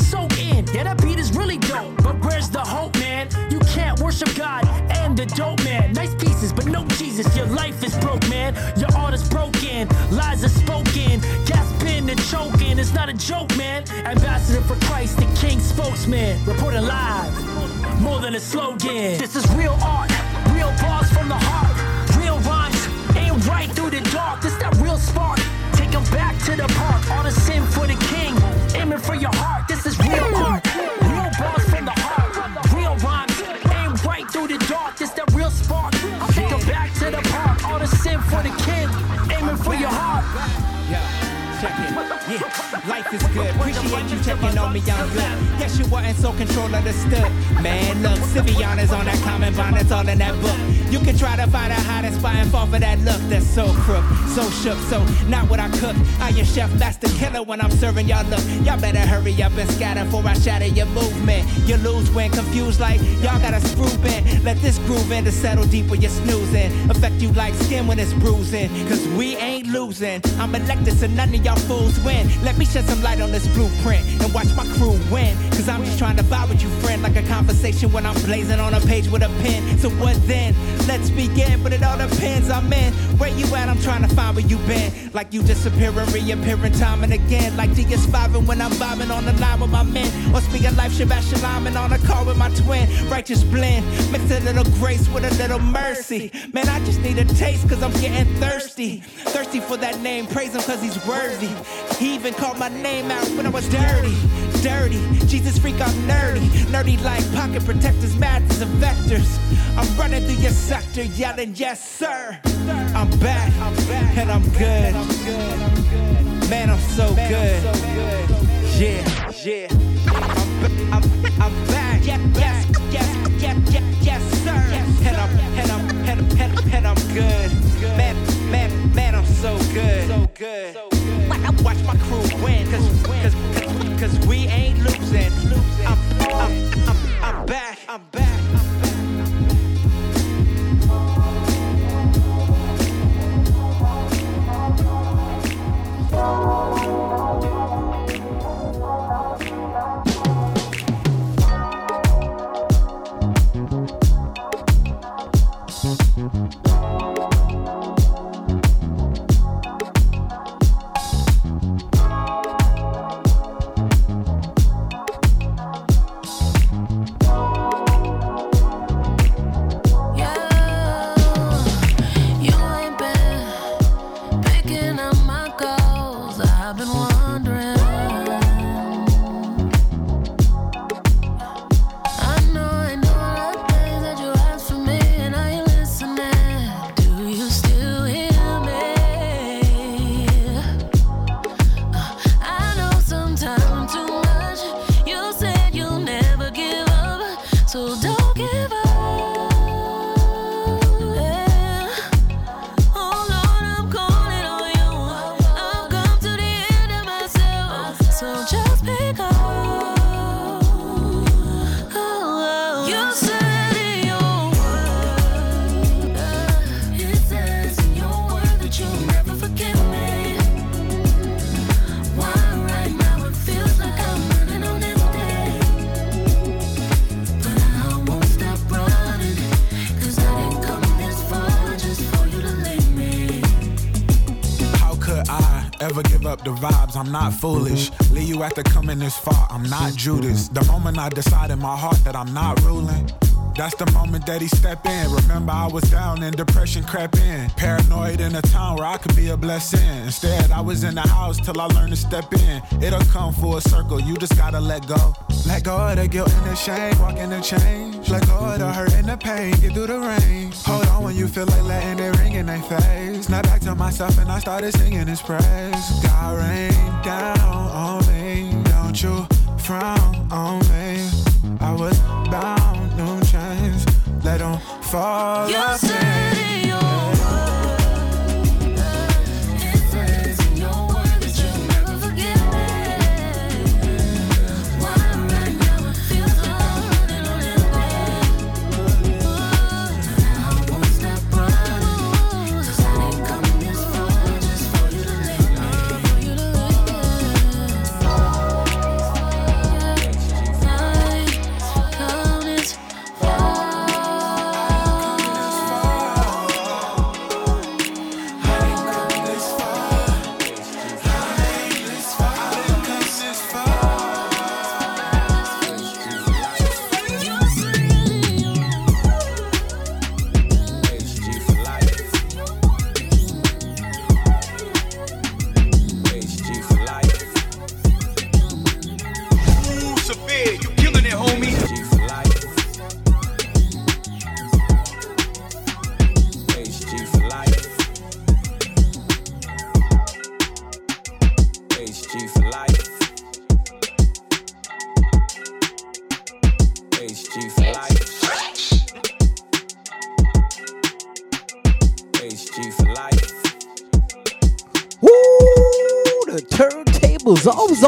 really 1.52 1.68
dope. 1.68 2.02
But 2.02 2.24
where's 2.24 2.48
the 2.48 2.60
hope, 2.60 2.94
man? 2.98 3.28
You 3.50 3.58
can't 3.60 3.98
worship 4.00 4.34
God 4.36 4.66
and 4.90 5.16
the 5.16 5.26
dope 5.26 5.62
man. 5.64 5.92
Nice 5.92 6.14
pieces, 6.14 6.52
but 6.52 6.66
no 6.66 6.86
Jesus. 6.98 7.36
Your 7.36 7.46
life 7.46 7.82
is 7.84 7.96
broke, 7.98 8.26
man. 8.28 8.54
Your 8.76 8.94
art 8.96 9.14
is 9.14 9.28
broken. 9.28 9.88
Lies 10.10 10.44
are 10.44 10.48
spoken. 10.48 11.20
Gasping 11.46 12.08
and 12.10 12.22
choking. 12.30 12.78
It's 12.78 12.94
not 12.94 13.08
a 13.08 13.12
joke, 13.12 13.54
man. 13.56 13.84
Ambassador 14.04 14.62
for 14.62 14.76
Christ, 14.86 15.18
the 15.18 15.26
King 15.36 15.60
spokesman. 15.60 16.44
Reporting 16.44 16.86
live. 16.86 18.00
More 18.00 18.20
than 18.20 18.34
a 18.34 18.40
slogan. 18.40 19.18
This 19.18 19.36
is 19.36 19.46
real 19.54 19.76
art. 19.82 20.10
Real 20.52 20.72
bars 20.80 21.10
from 21.12 21.28
the 21.28 21.38
heart. 21.38 21.76
Real 22.16 22.38
rhymes. 22.40 22.80
Ain't 23.16 23.46
right 23.46 23.70
through 23.72 23.90
the 23.90 24.00
dark. 24.10 24.40
This 24.42 24.54
that 24.56 24.74
real 24.76 24.98
spark. 24.98 25.38
Take 25.72 25.94
'em 25.94 26.04
back 26.04 26.38
to 26.46 26.56
the 26.56 26.68
park. 26.80 27.10
All 27.10 27.24
the 27.24 27.30
sin 27.30 27.62
for 27.66 27.86
the 27.86 27.96
king. 28.12 28.34
Aiming 28.74 28.98
for 28.98 29.14
your 29.14 29.34
heart. 29.34 29.68
This 29.68 29.86
is 29.86 29.98
real 29.98 30.36
art. 30.36 30.71
Yeah, 43.12 43.18
is 43.18 43.34
good. 43.34 43.50
Appreciate 43.56 44.10
you 44.10 44.22
checking 44.22 44.58
on 44.58 44.72
me, 44.72 44.80
I'm 44.86 45.08
good. 45.10 45.58
Guess 45.58 45.78
you 45.78 45.86
wasn't 45.86 46.16
so 46.16 46.32
control 46.32 46.74
understood. 46.74 47.30
Man, 47.60 48.02
look, 48.02 48.18
Sivion 48.32 48.82
is 48.82 48.92
on 48.92 49.04
that 49.04 49.20
common 49.22 49.54
bond, 49.54 49.76
it's 49.76 49.92
all 49.92 50.08
in 50.08 50.18
that 50.18 50.40
book. 50.40 50.56
You 50.90 50.98
can 51.00 51.16
try 51.16 51.36
to 51.36 51.46
find 51.48 51.72
how 51.72 52.02
to 52.02 52.12
spot 52.12 52.34
and 52.36 52.50
fall 52.50 52.66
for 52.66 52.78
that 52.78 52.98
look 53.00 53.20
that's 53.28 53.46
so 53.46 53.72
crook, 53.84 54.04
so 54.28 54.48
shook, 54.50 54.78
so 54.88 55.04
not 55.28 55.48
what 55.48 55.60
I 55.60 55.68
cook. 55.78 55.96
I 56.20 56.30
your 56.30 56.46
chef, 56.46 56.70
that's 56.74 56.96
the 56.96 57.08
killer 57.18 57.42
when 57.42 57.60
I'm 57.60 57.70
serving 57.70 58.08
y'all 58.08 58.26
look. 58.26 58.44
Y'all 58.64 58.80
better 58.80 58.98
hurry 58.98 59.42
up 59.42 59.52
and 59.56 59.70
scatter 59.70 60.04
before 60.04 60.26
I 60.26 60.34
shatter 60.34 60.66
your 60.66 60.86
movement. 60.86 61.48
You 61.66 61.76
lose 61.76 62.10
when 62.10 62.30
confused 62.30 62.80
like 62.80 63.00
y'all 63.22 63.40
got 63.40 63.54
a 63.54 63.60
screw 63.60 63.88
in. 64.10 64.44
Let 64.44 64.58
this 64.58 64.78
groove 64.80 65.12
in 65.12 65.24
to 65.24 65.32
settle 65.32 65.64
deep 65.64 65.86
when 65.90 66.00
you're 66.00 66.10
snoozing. 66.10 66.90
Affect 66.90 67.16
you 67.16 67.32
like 67.32 67.54
skin 67.54 67.86
when 67.86 67.98
it's 67.98 68.12
bruising. 68.14 68.68
Cause 68.88 69.06
we 69.08 69.36
ain't 69.36 69.68
losing. 69.68 70.20
I'm 70.38 70.54
elected 70.54 70.98
so 70.98 71.06
none 71.08 71.34
of 71.34 71.44
y'all 71.44 71.56
fools 71.56 71.98
win. 72.00 72.28
Let 72.42 72.58
me 72.58 72.64
shed 72.64 72.84
some 72.84 73.01
light 73.02 73.20
on 73.20 73.32
this 73.32 73.46
blueprint 73.48 74.06
and 74.22 74.32
watch 74.32 74.48
my 74.54 74.64
crew 74.76 74.98
win. 75.10 75.36
Cause 75.50 75.68
I'm 75.68 75.84
just 75.84 75.98
trying 75.98 76.16
to 76.16 76.22
vibe 76.22 76.48
with 76.48 76.62
you, 76.62 76.68
friend. 76.80 77.02
Like 77.02 77.16
a 77.16 77.22
conversation 77.22 77.92
when 77.92 78.06
I'm 78.06 78.14
blazing 78.22 78.60
on 78.60 78.74
a 78.74 78.80
page 78.80 79.08
with 79.08 79.22
a 79.22 79.28
pen. 79.42 79.78
So 79.78 79.90
what 79.90 80.16
then? 80.26 80.54
Let's 80.86 81.10
begin, 81.10 81.62
but 81.62 81.72
it 81.72 81.82
all 81.82 81.98
depends. 81.98 82.48
I'm 82.48 82.72
in. 82.72 82.92
Where 83.18 83.30
you 83.30 83.44
at? 83.54 83.68
I'm 83.68 83.80
trying 83.80 84.02
to 84.02 84.14
find 84.14 84.36
where 84.36 84.46
you 84.46 84.58
been. 84.68 84.92
Like 85.12 85.32
you 85.32 85.42
disappearing, 85.42 86.10
reappearing 86.10 86.72
time 86.72 87.02
and 87.04 87.12
again. 87.12 87.56
Like 87.56 87.70
DS5 87.70 88.36
and 88.38 88.48
when 88.48 88.60
I'm 88.60 88.72
vibing 88.72 89.14
on 89.14 89.24
the 89.24 89.32
line 89.34 89.60
with 89.60 89.70
my 89.70 89.82
men. 89.82 90.08
Or 90.34 90.40
speaking 90.40 90.74
life, 90.76 90.92
Shabbat 90.92 91.28
Shalom 91.28 91.66
and 91.66 91.76
on 91.76 91.92
a 91.92 91.98
car 91.98 92.24
with 92.24 92.36
my 92.36 92.50
twin. 92.50 92.88
Righteous 93.08 93.42
blend. 93.44 93.84
Mix 94.12 94.30
a 94.30 94.40
little 94.40 94.64
grace 94.78 95.08
with 95.08 95.24
a 95.24 95.34
little 95.42 95.58
mercy. 95.58 96.30
Man, 96.52 96.68
I 96.68 96.78
just 96.84 97.00
need 97.00 97.18
a 97.18 97.24
taste 97.24 97.68
cause 97.68 97.82
I'm 97.82 97.92
getting 98.00 98.32
thirsty. 98.36 99.00
Thirsty 99.34 99.60
for 99.60 99.76
that 99.78 100.00
name. 100.00 100.26
Praise 100.26 100.54
him 100.54 100.62
cause 100.62 100.80
he's 100.80 100.98
worthy. 101.06 101.50
He 101.98 102.14
even 102.14 102.34
called 102.34 102.58
my 102.58 102.68
name 102.68 102.91
out 103.00 103.26
when 103.36 103.46
I 103.46 103.50
was 103.50 103.68
dirty. 103.68 104.14
Dirty. 104.62 105.00
Jesus 105.26 105.58
freak, 105.58 105.80
I'm 105.80 105.94
nerdy. 106.06 106.46
Nerdy 106.70 107.02
like 107.02 107.24
pocket 107.34 107.64
protectors, 107.64 108.14
matches 108.16 108.60
and 108.60 108.70
vectors. 108.82 109.38
I'm 109.76 109.98
running 109.98 110.24
through 110.24 110.42
your 110.42 110.52
sector, 110.52 111.02
yelling, 111.02 111.54
yes, 111.56 111.80
sir. 111.88 112.38
I'm 112.94 113.10
back, 113.18 113.52
I'm 113.60 113.74
back, 113.88 114.16
and 114.18 114.30
I'm 114.30 114.42
good. 114.50 114.92
Man, 116.50 116.70
I'm 116.70 116.78
so 116.80 117.14
good. 117.14 117.62
Yeah, 118.78 119.32
yeah. 119.42 119.68
I'm, 120.92 120.92
I'm, 120.92 121.42
I'm 121.42 121.66
back. 121.66 122.04
Yes, 122.04 122.20
yes, 122.36 122.66
yes, 122.92 123.42
yes, 123.42 123.56
yes, 123.72 124.04
yes, 124.04 124.22
sir. 124.44 124.62
And 125.08 125.16
I'm, 125.16 125.30
and 125.58 125.70
I'm, 125.72 126.08
and 126.08 126.42
I'm, 126.42 126.72
and 126.74 126.86
I'm 126.86 127.14
good. 127.14 127.50
Man, 127.96 128.16
man, 128.50 128.94
man, 128.94 129.14
I'm 129.14 129.24
so 129.26 129.56
good. 129.72 130.08
So 130.08 130.30
good. 130.34 131.01
Watch 131.62 131.82
my 131.84 131.96
crew 131.96 132.22
win, 132.42 132.68
cause, 132.70 132.88
cause, 133.02 133.34
cause, 134.00 134.26
we 134.26 134.46
ain't 134.48 134.78
losing. 134.80 135.32
I'm, 135.86 135.98
I'm, 136.20 136.88
I'm, 136.88 136.96
I'm 137.22 137.46
back. 137.46 137.78
I'm 137.88 138.02
back. 138.10 138.61
The 236.40 236.52
vibes, 236.52 236.96
I'm 236.96 237.10
not 237.12 237.32
foolish. 237.32 237.90
Leave 238.10 238.28
you 238.28 238.42
after 238.42 238.62
coming 238.62 238.98
this 238.98 239.16
far, 239.16 239.46
I'm 239.50 239.62
not 239.64 239.94
Judas. 239.94 240.48
The 240.48 240.64
moment 240.64 240.98
I 240.98 241.08
decide 241.08 241.50
in 241.50 241.58
my 241.58 241.76
heart 241.76 242.02
that 242.04 242.16
I'm 242.16 242.32
not 242.32 242.60
ruling. 242.62 243.10
That's 243.56 243.74
the 243.76 243.90
moment 243.92 244.26
that 244.26 244.40
he 244.40 244.48
step 244.48 244.84
in. 244.86 245.12
Remember, 245.12 245.52
I 245.52 245.66
was 245.66 245.84
down 245.84 246.22
and 246.22 246.36
depression 246.36 246.84
crept 246.84 247.18
in. 247.18 247.50
Paranoid 247.50 248.20
in 248.20 248.34
a 248.34 248.42
town 248.42 248.76
where 248.76 248.86
I 248.86 248.96
could 248.96 249.14
be 249.14 249.28
a 249.28 249.36
blessing. 249.36 250.04
Instead, 250.04 250.50
I 250.50 250.60
was 250.60 250.84
in 250.84 250.94
the 250.94 251.02
house 251.02 251.38
till 251.38 251.60
I 251.60 251.66
learned 251.66 251.90
to 251.90 251.96
step 251.96 252.32
in. 252.32 252.62
It'll 252.82 253.00
come 253.12 253.32
full 253.32 253.60
circle, 253.60 254.00
you 254.00 254.16
just 254.16 254.36
gotta 254.36 254.60
let 254.60 254.86
go. 254.86 255.14
Let 255.46 255.64
go 255.64 255.76
of 255.76 255.96
the 255.96 256.08
guilt 256.08 256.32
and 256.32 256.46
the 256.46 256.54
shame, 256.54 256.98
walk 256.98 257.16
in 257.16 257.30
the 257.30 257.40
change. 257.40 258.08
Let 258.08 258.26
go 258.26 258.38
of 258.38 258.58
the 258.58 258.72
hurt 258.72 258.92
and 258.94 259.08
the 259.08 259.16
pain, 259.16 259.52
get 259.60 259.74
through 259.74 259.88
the 259.88 259.98
rain. 259.98 260.52
Hold 260.64 260.86
on 260.86 261.04
when 261.04 261.16
you 261.16 261.28
feel 261.28 261.46
like 261.46 261.62
letting 261.64 262.04
it 262.04 262.16
ring 262.18 262.34
in 262.34 262.46
their 262.46 262.62
face. 262.62 263.26
Snap 263.26 263.44
back 263.44 263.60
to 263.62 263.74
myself 263.74 264.18
and 264.18 264.30
I 264.30 264.38
started 264.38 264.72
singing 264.74 265.06
his 265.06 265.20
praise. 265.20 265.40
God 266.02 266.38
rain 266.38 266.72
down 267.02 267.38
on 267.38 268.06
me, 268.06 268.62
don't 268.64 269.02
you 269.02 269.26
frown 269.58 270.28
on 270.30 270.60
me. 270.68 271.10
I 271.60 271.72
was 271.72 271.98
bound, 272.30 272.81
let 274.24 274.38
them 274.38 274.58
fall. 274.82 275.48
You 275.48 276.31
said 357.42 357.54
was 357.56 357.80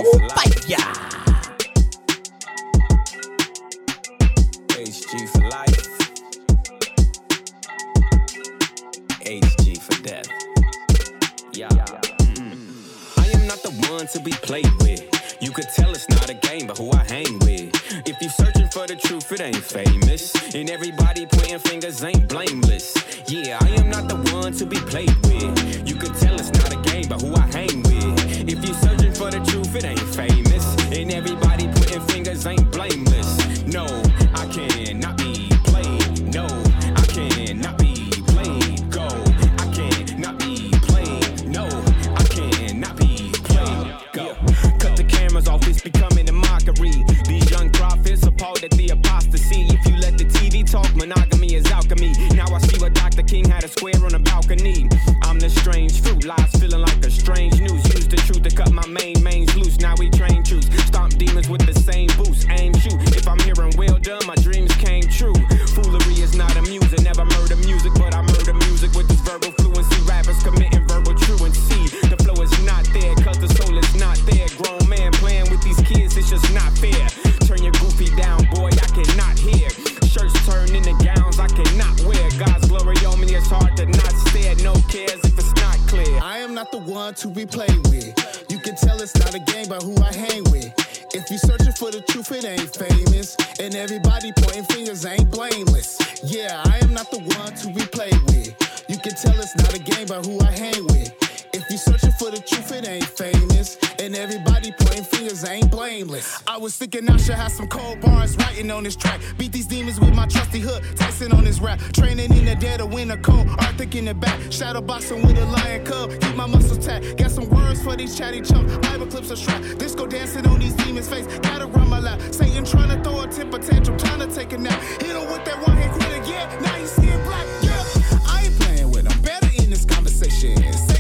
hang 90.15 90.45
with. 90.45 90.73
If 91.15 91.31
you're 91.31 91.39
searching 91.39 91.73
for 91.73 91.91
the 91.91 92.01
truth, 92.01 92.33
it 92.33 92.45
ain't 92.45 92.75
famous. 92.75 93.37
And 93.61 93.75
everybody 93.75 94.33
pointing 94.33 94.65
fingers 94.65 95.05
ain't 95.05 95.31
blameless. 95.31 95.99
Yeah, 96.25 96.63
I 96.65 96.79
am 96.83 96.93
not 96.95 97.11
the 97.11 97.19
one 97.19 97.55
to 97.55 97.69
be 97.69 97.85
played 97.87 98.21
with. 98.27 98.55
You 98.89 98.99
can 98.99 99.15
tell 99.15 99.39
it's 99.41 99.57
not 99.57 99.75
a 99.75 99.79
game 99.79 100.07
by 100.07 100.21
who 100.23 100.41
I 100.41 100.51
hang 100.51 100.85
with. 100.87 101.24
If 101.55 101.71
you're 101.71 101.79
searching 101.79 102.11
for 102.19 102.33
the 102.33 102.41
truth, 102.41 102.73
it 102.73 102.85
ain't 102.85 103.05
famous. 103.05 103.79
And 104.01 104.17
everybody 104.17 104.73
pointing 104.73 105.05
fingers 105.05 105.45
ain't 105.45 105.71
blameless. 105.71 106.43
I 106.49 106.59
was 106.59 106.77
thinking 106.77 107.09
I 107.09 107.17
should 107.17 107.37
have 107.37 107.53
some 107.53 107.69
cold 107.69 108.01
bars 108.01 108.37
writing 108.37 108.73
on 108.73 108.83
this 108.83 108.97
track. 108.97 109.21
Beat 109.39 109.53
these 109.53 109.67
demons 109.67 110.01
with 110.01 110.17
my 110.17 110.27
trusty 110.27 110.59
hood, 110.59 110.83
Tyson 110.97 111.31
on 111.31 111.45
this 111.45 111.61
rap. 111.61 111.79
Training 111.93 112.35
in 112.35 112.45
the 112.45 112.57
dead 112.57 112.81
of 112.81 112.93
winter 112.93 113.17
cold, 113.19 113.47
Arctic 113.61 113.95
in 113.95 114.07
the 114.07 114.15
back. 114.15 114.37
Shadow 114.51 114.81
boxing 114.81 115.23
with 115.25 115.39
a 115.39 115.45
lion 115.45 115.87
cub, 115.87 116.11
keep 116.21 116.35
my 116.35 116.47
muscles 116.47 116.85
tapped. 116.85 117.17
Got 117.17 117.31
some 117.31 117.49
words 117.49 117.81
for 117.85 117.95
these 117.95 118.19
chatty 118.19 118.41
chumps, 118.43 118.77
Bible 118.79 119.07
clips 119.07 119.31
are 119.31 119.37
strapped. 119.37 119.79
Disco 119.79 120.09
dancing 120.09 120.49
on 120.49 120.59
these 120.59 120.75
demons' 120.75 121.09
face, 121.09 121.27
gotta 121.39 121.67
run 121.67 121.89
my 121.89 122.01
lap. 122.01 122.21
Satan 122.33 122.65
trying 122.65 122.91
to 122.91 123.01
throw 123.09 123.21
a 123.21 123.29
temper 123.29 123.61
tantrum, 123.61 123.97
trying 123.97 124.19
to 124.19 124.35
take 124.35 124.53
a 124.53 124.59
nap. 124.59 124.81
Hit 125.01 125.15
him 125.15 125.31
with 125.31 125.45
that 125.45 125.63
one 125.65 125.77
hand 125.77 125.93
quitter, 125.93 126.29
yeah, 126.29 126.59
now 126.61 126.77
you 126.77 126.87
see 126.87 127.11
black, 127.23 127.47
yeah. 127.63 127.85
I 128.27 128.43
ain't 128.47 128.59
playing 128.59 128.91
with 128.91 129.07
him, 129.07 129.23
better 129.23 129.49
in 129.63 129.71
this 129.71 129.85
conversation. 129.85 130.94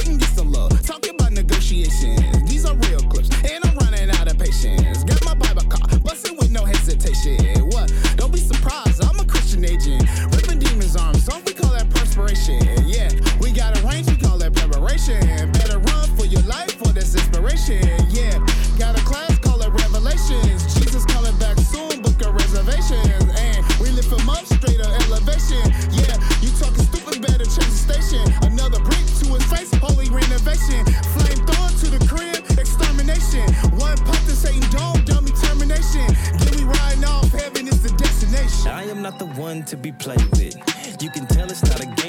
Talking 0.87 1.14
about 1.14 1.33
negotiations, 1.33 2.20
these 2.47 2.66
are 2.66 2.77
real 2.77 3.01
clips, 3.09 3.31
and 3.42 3.64
I'm 3.64 3.75
running 3.79 4.11
out 4.11 4.31
of 4.31 4.38
patience. 4.38 5.03
Got 5.05 5.25
my 5.25 5.33
Bible 5.33 5.64
car, 5.64 5.99
busting 6.01 6.37
with 6.37 6.51
no 6.51 6.62
hesitation. 6.64 7.40
What? 7.70 7.90
Don't 8.16 8.31
be 8.31 8.38
surprised, 8.38 9.03
I'm 9.03 9.18
a 9.18 9.25
Christian 9.25 9.64
agent. 9.64 10.05
Ripping 10.37 10.59
demons' 10.59 10.94
arms, 10.94 11.25
some 11.25 11.42
we 11.47 11.55
call 11.55 11.73
that 11.73 11.88
perspiration. 11.88 12.61
Yeah, 12.87 13.09
we 13.40 13.51
got 13.51 13.79
a 13.79 13.87
range, 13.87 14.09
we 14.11 14.16
call 14.16 14.37
that 14.38 14.53
preparation. 14.53 15.25
Better 15.53 15.79
run 15.79 16.16
for 16.18 16.27
your 16.27 16.42
life 16.42 16.73
for 16.77 16.92
this 16.92 17.14
inspiration. 17.14 17.81
Yeah, 18.11 18.37
got 18.79 18.92
a 18.99 19.03
class, 19.05 19.38
call 19.38 19.62
it 19.62 19.73
revelations. 19.73 20.75
Jesus 20.75 21.07
coming 21.07 21.37
back 21.38 21.59
soon, 21.61 22.03
book 22.03 22.20
a 22.20 22.31
reservations. 22.31 23.25
And 23.40 23.64
we 23.81 23.88
live 23.88 24.05
for 24.05 24.20
up 24.31 24.44
straight 24.44 24.85
on 24.85 24.92
elevation. 25.09 25.64
Yeah, 25.97 26.12
you 26.44 26.53
talking 26.61 26.85
stupid, 26.85 27.23
better 27.23 27.49
change 27.49 27.73
the 27.73 27.81
station 27.88 28.43
renovation. 30.14 30.85
To 31.85 31.90
the 31.90 32.07
crib, 32.09 32.59
extermination. 32.59 33.44
One 33.77 33.96
to 33.96 34.31
Satan 34.31 34.62
dummy 35.05 35.33
termination. 35.33 36.07
Riding 36.64 37.05
off, 37.05 37.31
heaven 37.33 37.68
is 37.68 37.83
the 37.83 37.90
destination. 37.90 38.70
I 38.70 38.85
am 38.85 39.03
not 39.03 39.18
the 39.18 39.27
one 39.27 39.64
to 39.64 39.77
be 39.77 39.92
played 39.92 40.24
with. 40.31 40.57
You 41.03 41.11
can 41.11 41.27
tell 41.27 41.50
it's 41.50 41.62
not 41.62 41.81
a 41.81 41.87
game 42.00 42.03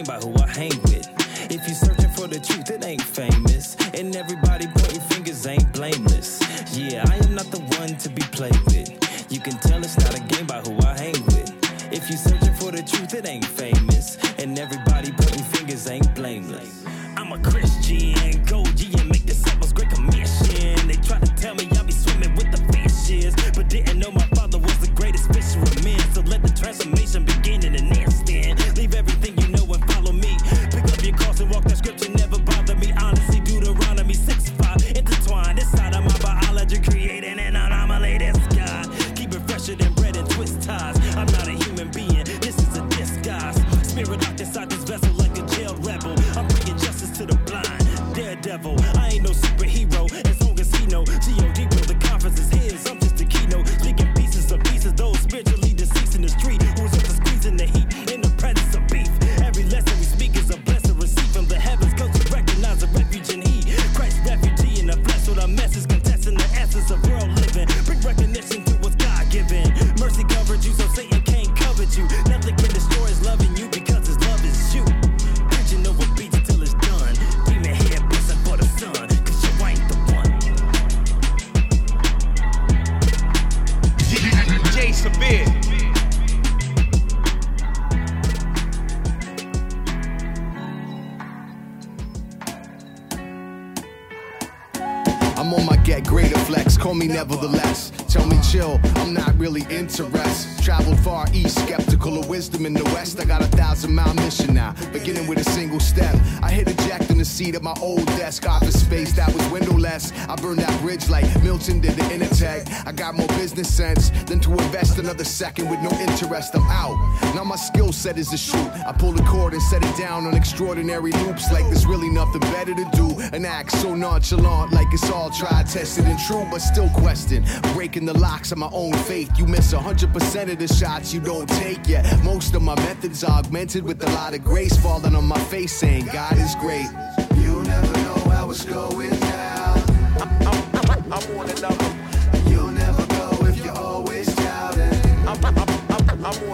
second 115.36 115.69
with 115.69 115.82
no 115.82 115.91
interest. 116.00 116.56
I'm 116.56 116.62
out. 116.69 116.95
Now 117.36 117.43
my 117.43 117.58
skill 117.58 117.91
set 117.91 118.17
is 118.17 118.30
to 118.30 118.38
shoot. 118.38 118.69
I 118.88 118.93
pull 118.93 119.12
the 119.12 119.24
cord 119.24 119.52
and 119.52 119.62
set 119.62 119.84
it 119.84 119.98
down 119.98 120.26
on 120.26 120.34
extraordinary 120.34 121.12
loops 121.12 121.52
like 121.52 121.65
there's 121.65 121.86
really 121.86 122.10
nothing 122.10 122.39
better 122.39 122.74
to 122.74 122.89
do. 122.93 123.19
An 123.34 123.43
act 123.45 123.74
so 123.74 123.93
nonchalant 123.93 124.71
like 124.71 124.88
it's 124.93 125.10
all 125.12 125.30
tried, 125.30 125.67
tested, 125.67 126.06
and 126.06 126.17
true, 126.19 126.48
but 126.50 126.60
still 126.60 126.89
question. 126.91 127.43
Breaking 127.74 128.06
the 128.06 128.17
locks 128.17 128.54
of 128.54 128.60
my 128.60 128.69
own 128.71 128.93
faith. 129.10 129.30
You 129.38 129.45
miss 129.45 129.74
100% 129.74 130.52
of 130.52 130.58
the 130.58 130.67
shots 130.69 131.13
you 131.13 131.19
don't 131.19 131.50
take 131.50 131.86
yet. 131.86 132.06
Most 132.24 132.56
of 132.56 132.62
my 132.62 132.76
methods 132.76 133.21
are 133.26 133.39
augmented 133.39 133.84
with 133.84 134.02
a 134.04 134.12
lot 134.12 134.34
of 134.34 134.41
grace 134.41 134.78
falling 134.78 135.15
on 135.15 135.26
my 135.26 135.39
face, 135.45 135.74
saying 135.74 136.06
God 136.13 136.38
is 136.38 136.56
great. 136.56 136.88
You 137.36 137.62
never 137.63 137.93
know 138.06 138.30
how 138.32 138.50
it's 138.52 138.63
going 138.63 139.14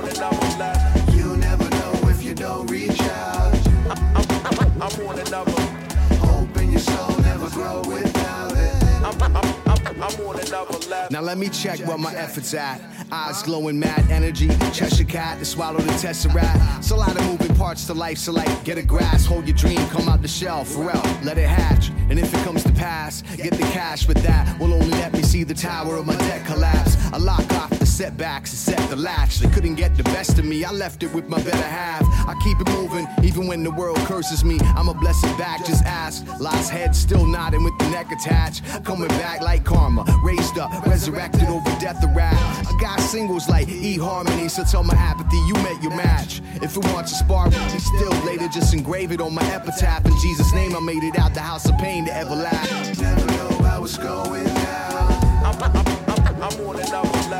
I'm, 0.02 0.08
I'm 0.08 0.24
on 0.24 0.56
another. 0.56 1.12
You'll 1.12 1.38
never 1.38 1.70
know 1.70 2.10
if 2.10 2.24
you 2.24 2.34
don't 2.34 2.66
reach 2.72 3.00
out. 3.02 3.54
I'm, 3.88 4.16
I'm, 4.46 4.82
I'm 4.82 5.08
on 5.08 5.20
another. 5.20 5.62
Hope 6.18 6.58
in 6.58 6.72
your 6.72 6.80
soul 6.80 7.18
never 7.20 7.50
grow 7.52 7.82
without 7.86 8.52
it. 8.54 8.84
I'm, 9.04 9.22
I'm, 9.22 9.36
I'm, 9.38 10.02
I'm 10.02 10.26
on 10.26 10.40
another. 10.40 10.71
Now 11.10 11.22
let 11.22 11.38
me 11.38 11.50
check 11.50 11.80
where 11.80 11.98
my 11.98 12.14
efforts 12.14 12.54
at. 12.54 12.82
Eyes 13.12 13.42
glowing, 13.44 13.80
mad 13.80 14.10
energy. 14.12 14.50
Cheshire 14.74 15.04
cat 15.04 15.40
to 15.40 15.46
swallow 15.46 15.80
the 15.80 15.92
tesseract. 15.94 16.80
It's 16.80 16.92
a 16.92 16.96
lot 16.96 17.16
of 17.16 17.26
moving 17.26 17.56
parts 17.56 17.86
to 17.88 17.94
life, 17.94 18.18
so 18.18 18.32
like 18.32 18.64
get 18.64 18.78
a 18.78 18.84
grasp, 18.84 19.28
hold 19.28 19.48
your 19.48 19.56
dream, 19.56 19.78
come 19.90 20.08
out 20.08 20.22
the 20.22 20.28
shell, 20.28 20.64
for 20.64 20.82
real, 20.82 21.04
let 21.24 21.38
it 21.38 21.48
hatch. 21.48 21.90
And 22.10 22.20
if 22.20 22.34
it 22.34 22.44
comes 22.44 22.64
to 22.64 22.72
pass, 22.72 23.22
get 23.36 23.54
the 23.54 23.64
cash 23.72 24.08
with 24.08 24.22
that. 24.24 24.60
Will 24.60 24.74
only 24.74 24.90
let 24.90 25.14
me 25.14 25.22
see 25.22 25.44
the 25.44 25.54
tower 25.54 25.96
of 25.98 26.06
my 26.06 26.16
deck 26.18 26.46
collapse. 26.46 26.96
I 27.14 27.18
lock 27.18 27.52
off 27.54 27.72
the 27.72 27.86
setbacks 27.86 28.52
and 28.52 28.78
set 28.78 28.90
the 28.90 28.96
latch. 28.96 29.40
They 29.40 29.50
couldn't 29.50 29.76
get 29.76 29.96
the 29.98 30.04
best 30.04 30.38
of 30.40 30.46
me. 30.46 30.64
I 30.64 30.72
left 30.72 31.04
it 31.04 31.14
with 31.14 31.28
my 31.28 31.42
better 31.42 31.58
half. 31.58 32.02
I 32.28 32.36
keep 32.44 32.60
it 32.60 32.70
moving, 32.70 33.08
even 33.24 33.48
when 33.48 33.64
the 33.64 33.72
world 33.72 33.98
curses 34.00 34.44
me. 34.44 34.60
I'm 34.76 34.90
a 34.90 34.94
blessed 34.94 35.38
back, 35.38 35.66
just 35.66 35.84
ask. 35.86 36.26
Lost 36.40 36.72
head 36.72 36.96
still 36.96 37.26
nodding 37.26 37.64
with 37.64 37.78
the 37.80 37.90
neck 37.90 38.12
attached. 38.12 38.64
Coming 38.84 39.08
back 39.10 39.42
like 39.42 39.64
karma, 39.64 40.06
raised 40.24 40.58
up, 40.58 40.72
resurrected 40.86 41.48
over 41.50 41.70
death 41.80 42.04
or 42.04 42.14
rap. 42.14 42.36
I 42.68 42.78
got 42.80 43.00
singles 43.00 43.50
like 43.50 43.68
E 43.68 43.98
Harmony, 43.98 44.48
so 44.50 44.64
tell 44.64 44.84
my 44.84 44.96
apathy 44.96 45.38
you 45.48 45.54
met 45.56 45.82
your 45.82 45.96
match. 45.96 46.42
If 46.56 46.78
it 46.78 46.84
wants 46.86 47.12
to 47.12 47.18
spar 47.18 47.46
with 47.46 47.74
me 47.74 47.80
still, 47.80 48.12
later 48.26 48.48
just 48.48 48.74
engrave 48.74 49.12
it 49.12 49.22
on 49.22 49.34
my 49.34 49.46
epitaph. 49.54 50.06
In 50.06 50.18
Jesus' 50.20 50.54
name, 50.54 50.76
I 50.76 50.80
made 50.80 51.04
it 51.04 51.18
out 51.18 51.34
the 51.34 51.42
house 51.42 51.68
of 51.68 51.78
pain 51.78 52.06
to 52.06 52.12
everlast. 52.12 53.02
Never 53.02 53.26
know 53.28 53.64
how 53.64 53.84
it's 53.84 53.98
going 53.98 54.46
down. 54.46 55.12
I'm, 55.46 55.64
I'm, 55.64 55.78
I'm, 56.08 56.44
I'm 56.44 56.68
on 56.68 56.76
another 56.80 57.31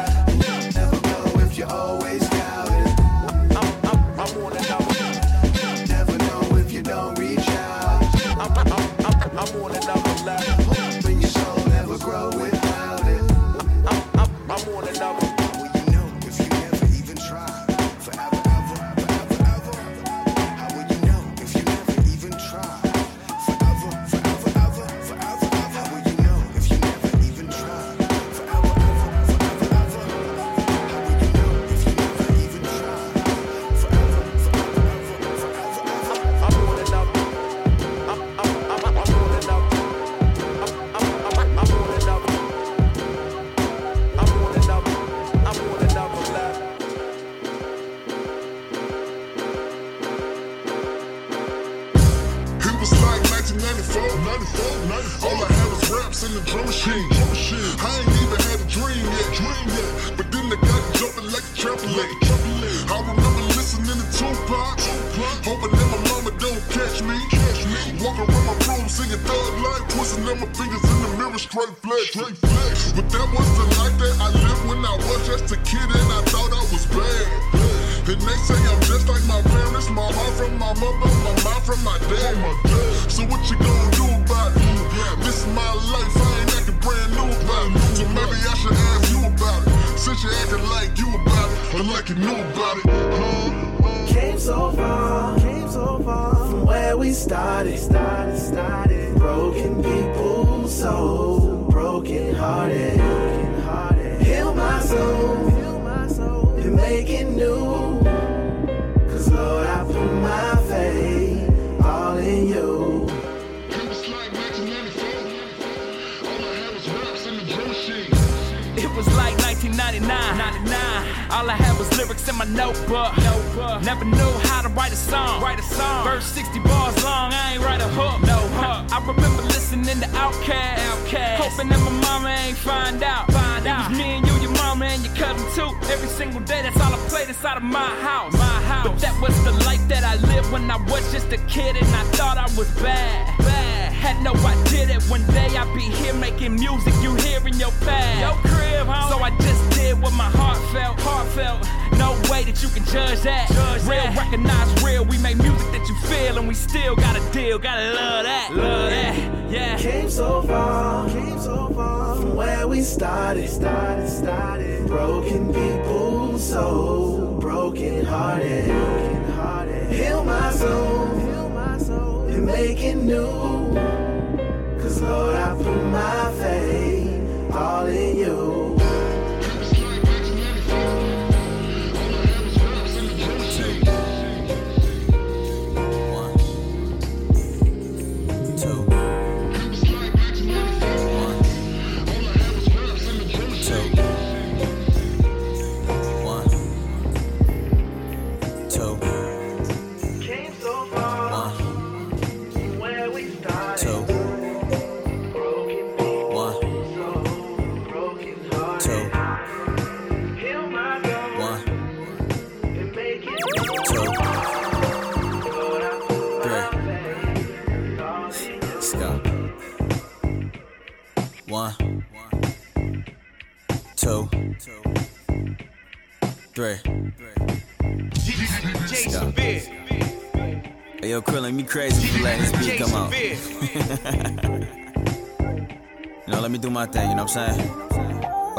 All 54.32 54.38
I 54.40 55.52
had 55.52 55.68
was 55.76 55.92
raps 55.92 56.24
in 56.24 56.32
the 56.32 56.40
drum 56.48 56.66
machine. 56.66 57.04
Machine. 57.28 57.76
I 57.84 58.00
ain't 58.00 58.16
even 58.24 58.40
had 58.48 58.64
a 58.64 58.68
dream 58.72 59.04
yet, 59.04 59.28
dream 59.36 59.68
yet. 59.76 60.16
But 60.16 60.32
then 60.32 60.48
they 60.48 60.56
got 60.56 60.82
jumping 60.96 61.28
like 61.36 61.44
a 61.44 61.54
trampoline. 61.60 62.16
I 62.88 62.96
remember 63.12 63.44
listening 63.60 63.92
to 63.92 64.08
Tupac, 64.16 64.80
hoping 65.44 65.72
that 65.76 65.88
my 65.92 66.00
mama 66.08 66.32
don't 66.40 66.64
catch 66.72 67.04
me. 67.04 67.20
Catch 67.28 67.68
me. 67.68 68.00
Walking 68.00 68.24
around 68.24 68.48
my 68.48 68.56
room 68.72 68.88
singing 68.88 69.20
thug 69.28 69.52
life, 69.68 69.84
twisting 70.00 70.24
up 70.24 70.40
my 70.40 70.48
fingers 70.56 70.80
in 70.80 70.98
the 71.04 71.10
mirror, 71.20 71.36
straight 71.36 71.76
flex. 71.84 72.16
Straight 72.16 72.38
flex. 72.40 72.96
But 72.96 73.12
that 73.12 73.28
was 73.36 73.50
the 73.60 73.68
life 73.84 73.96
that 74.00 74.16
I 74.16 74.32
lived 74.32 74.64
when 74.72 74.80
I 74.80 74.96
was 74.96 75.28
just 75.28 75.52
a 75.52 75.60
kid 75.68 75.84
and 75.92 76.08
I 76.08 76.24
thought 76.32 76.56
I 76.56 76.64
was 76.72 76.88
bad. 76.88 77.81
And 78.04 78.20
they 78.20 78.36
say 78.44 78.56
I'm 78.56 78.82
just 78.82 79.08
like 79.08 79.24
my 79.26 79.42
parents, 79.44 79.88
my 79.90 80.02
heart 80.02 80.34
from 80.34 80.58
my 80.58 80.74
mother, 80.74 81.12
my 81.22 81.34
mind 81.46 81.64
from 81.64 81.84
my 81.84 81.98
dad. 82.10 82.34
Oh, 82.66 83.06
so 83.08 83.24
what 83.26 83.40
you 83.50 83.56
gonna 83.58 83.92
do 83.96 84.06
about 84.26 84.52
it? 84.58 85.24
This 85.24 85.46
is 85.46 85.48
my 85.54 85.72
life, 85.94 86.12
I 86.18 86.42
ain't 86.42 86.58
acting 86.58 86.80
brand 86.82 87.14
new 87.14 87.30
about 87.30 87.72
it. 87.72 87.96
So 87.96 88.06
maybe 88.10 88.38
I 88.42 88.56
should 88.58 88.74
ask 88.74 89.12
you 89.14 89.22
about 89.28 89.62
it, 89.68 89.98
since 90.00 90.24
you 90.24 90.32
acting 90.42 90.66
like 90.74 90.98
you 90.98 91.08
about 91.14 91.48
it. 91.52 91.80
it 91.80 91.86
like 91.94 92.10
you 92.10 92.16
knew 92.16 92.36
about 92.36 92.78
it. 92.78 92.86
Huh? 92.90 94.08
Came 94.08 94.40
so 94.40 94.72
far, 94.72 95.40
came 95.40 95.70
so 95.70 96.00
far 96.04 96.36
from 96.36 96.66
where 96.66 96.98
we 96.98 97.14
started, 97.14 97.78
started, 97.78 98.38
started. 98.38 99.16
Broken 99.16 99.76
people, 99.84 100.68
so 100.68 101.68
broken 101.70 102.34
hearted, 102.34 102.98
broken 102.98 103.62
hearted. 103.62 104.22
Heal 104.22 104.54
my 104.56 104.80
soul, 104.80 105.50
heal 105.52 105.80
my 105.80 106.08
soul, 106.08 106.50
and 106.58 106.76
make 106.76 107.10
it 107.10 107.30
new. 107.30 107.91
1999. 120.08 120.68
99. 120.68 121.32
All 121.32 121.50
I 121.50 121.56
had 121.56 121.78
was 121.78 121.90
lyrics 121.98 122.28
in 122.28 122.36
my 122.38 122.46
notebook. 122.46 123.18
Never 123.84 124.06
knew 124.06 124.34
how 124.50 124.62
to 124.62 124.70
write 124.70 124.94
a 124.94 124.96
song. 124.96 125.42
Write 125.42 125.60
a 125.60 125.64
song. 125.64 126.04
Verse 126.04 126.26
60 126.26 126.60
bars 126.60 127.04
long, 127.04 127.34
I 127.34 127.54
ain't 127.54 127.64
write 127.64 127.82
a 127.82 127.90
hook. 127.90 128.22
No 128.26 128.40
hook. 128.62 128.82
I 128.92 128.98
remember 129.06 129.44
listening 129.44 130.00
to 130.00 130.08
Outkast. 130.18 130.78
Outkast. 130.90 131.38
Hoping 131.38 131.70
that 131.70 131.80
my 131.80 131.92
mama 132.02 132.30
ain't 132.30 132.58
find 132.58 133.04
out. 133.04 133.32
Find 133.32 133.66
it 133.66 133.78
was 133.90 133.98
me 133.98 134.18
and 134.18 134.28
you, 134.28 134.34
your 134.42 134.52
mama 134.52 134.61
and 134.80 135.04
your 135.04 135.14
cousin 135.16 135.44
too. 135.52 135.76
Every 135.92 136.08
single 136.08 136.40
day, 136.42 136.62
that's 136.62 136.80
all 136.80 136.94
I 136.94 136.98
played 137.10 137.28
inside 137.28 137.58
of 137.58 137.64
my 137.64 137.92
house. 138.00 138.32
My 138.34 138.62
house. 138.72 138.88
But 138.88 139.00
that 139.00 139.20
was 139.22 139.36
the 139.44 139.52
life 139.68 139.86
that 139.90 140.04
I 140.04 140.16
lived 140.28 140.52
when 140.52 140.72
I 140.72 140.78
was 140.78 141.12
just 141.12 141.28
a 141.34 141.38
kid 141.52 141.76
and 141.76 141.88
I 141.88 142.04
thought 142.16 142.38
I 142.38 142.48
was 142.58 142.70
bad. 142.80 143.38
Bad. 143.40 143.92
Had 143.92 144.24
no 144.24 144.34
idea 144.34 144.86
that 144.88 145.04
one 145.10 145.26
day 145.28 145.50
I'd 145.58 145.76
be 145.76 145.82
here 145.82 146.14
making 146.14 146.56
music 146.56 146.94
you 147.02 147.14
hear 147.16 147.46
in 147.46 147.60
your 147.60 147.72
past. 147.84 148.20
Your 148.24 148.36
crib, 148.50 148.88
homie. 148.88 149.10
So 149.10 149.18
I 149.20 149.32
just 149.42 149.70
did 149.78 150.02
what 150.02 150.14
my 150.14 150.30
heart 150.40 150.60
felt. 150.72 151.00
Heartfelt. 151.02 151.68
No 151.98 152.14
way 152.32 152.44
that 152.46 152.64
you 152.64 152.70
can 152.70 152.86
judge 152.86 153.22
that. 153.22 153.50
real, 153.86 154.08
recognize 154.16 154.84
real. 154.84 155.04
We 155.06 155.18
make 155.20 155.38
music 155.38 155.70
that 155.72 155.86
you 155.88 155.96
feel, 156.10 156.38
and 156.38 156.48
we 156.48 156.54
still 156.54 156.96
got 156.96 157.16
a 157.16 157.32
deal. 157.32 157.60
Gotta 157.60 157.94
love 157.94 158.24
that. 158.24 158.50
Love 158.56 158.90
that. 158.90 159.52
Yeah. 159.52 159.78
Came 159.78 160.10
so 160.10 160.42
far, 160.44 161.08
came 161.10 161.40
so 161.40 161.70
far 161.76 162.16
from 162.16 162.36
where 162.36 162.68
we 162.68 162.82
started, 162.82 163.50
started, 163.50 164.10
started. 164.10 164.61
Broken 164.88 165.54
people, 165.54 166.38
so 166.38 167.38
broken 167.40 168.06
hearted, 168.06 168.66
broken 168.66 169.32
hearted. 169.32 169.92
Heal 169.92 170.24
my 170.24 170.52
soul, 170.52 171.08
heal 171.20 171.50
my 171.50 171.78
soul, 171.78 172.28
and 172.28 172.46
make 172.46 172.82
it 172.84 172.96
new. 172.96 173.74
Cause 174.82 175.02
Lord, 175.02 175.36
I 175.36 175.56
put 175.56 175.84
my 175.86 176.32
faith 176.40 176.71
three. 226.62 226.78
Hey, 231.02 231.10
yo, 231.10 231.22
Krillin, 231.22 231.56
me 231.56 231.64
crazy 231.64 232.22
letting 232.22 232.42
this 232.42 232.52
beat 232.60 232.78
come 232.78 232.94
out. 232.94 233.12
you 236.28 236.32
know, 236.32 236.40
let 236.40 236.52
me 236.52 236.60
do 236.60 236.70
my 236.70 236.86
thing, 236.86 237.10
you 237.10 237.16
know 237.16 237.24
what 237.24 237.36
I'm 237.38 237.56
saying? 237.56 237.91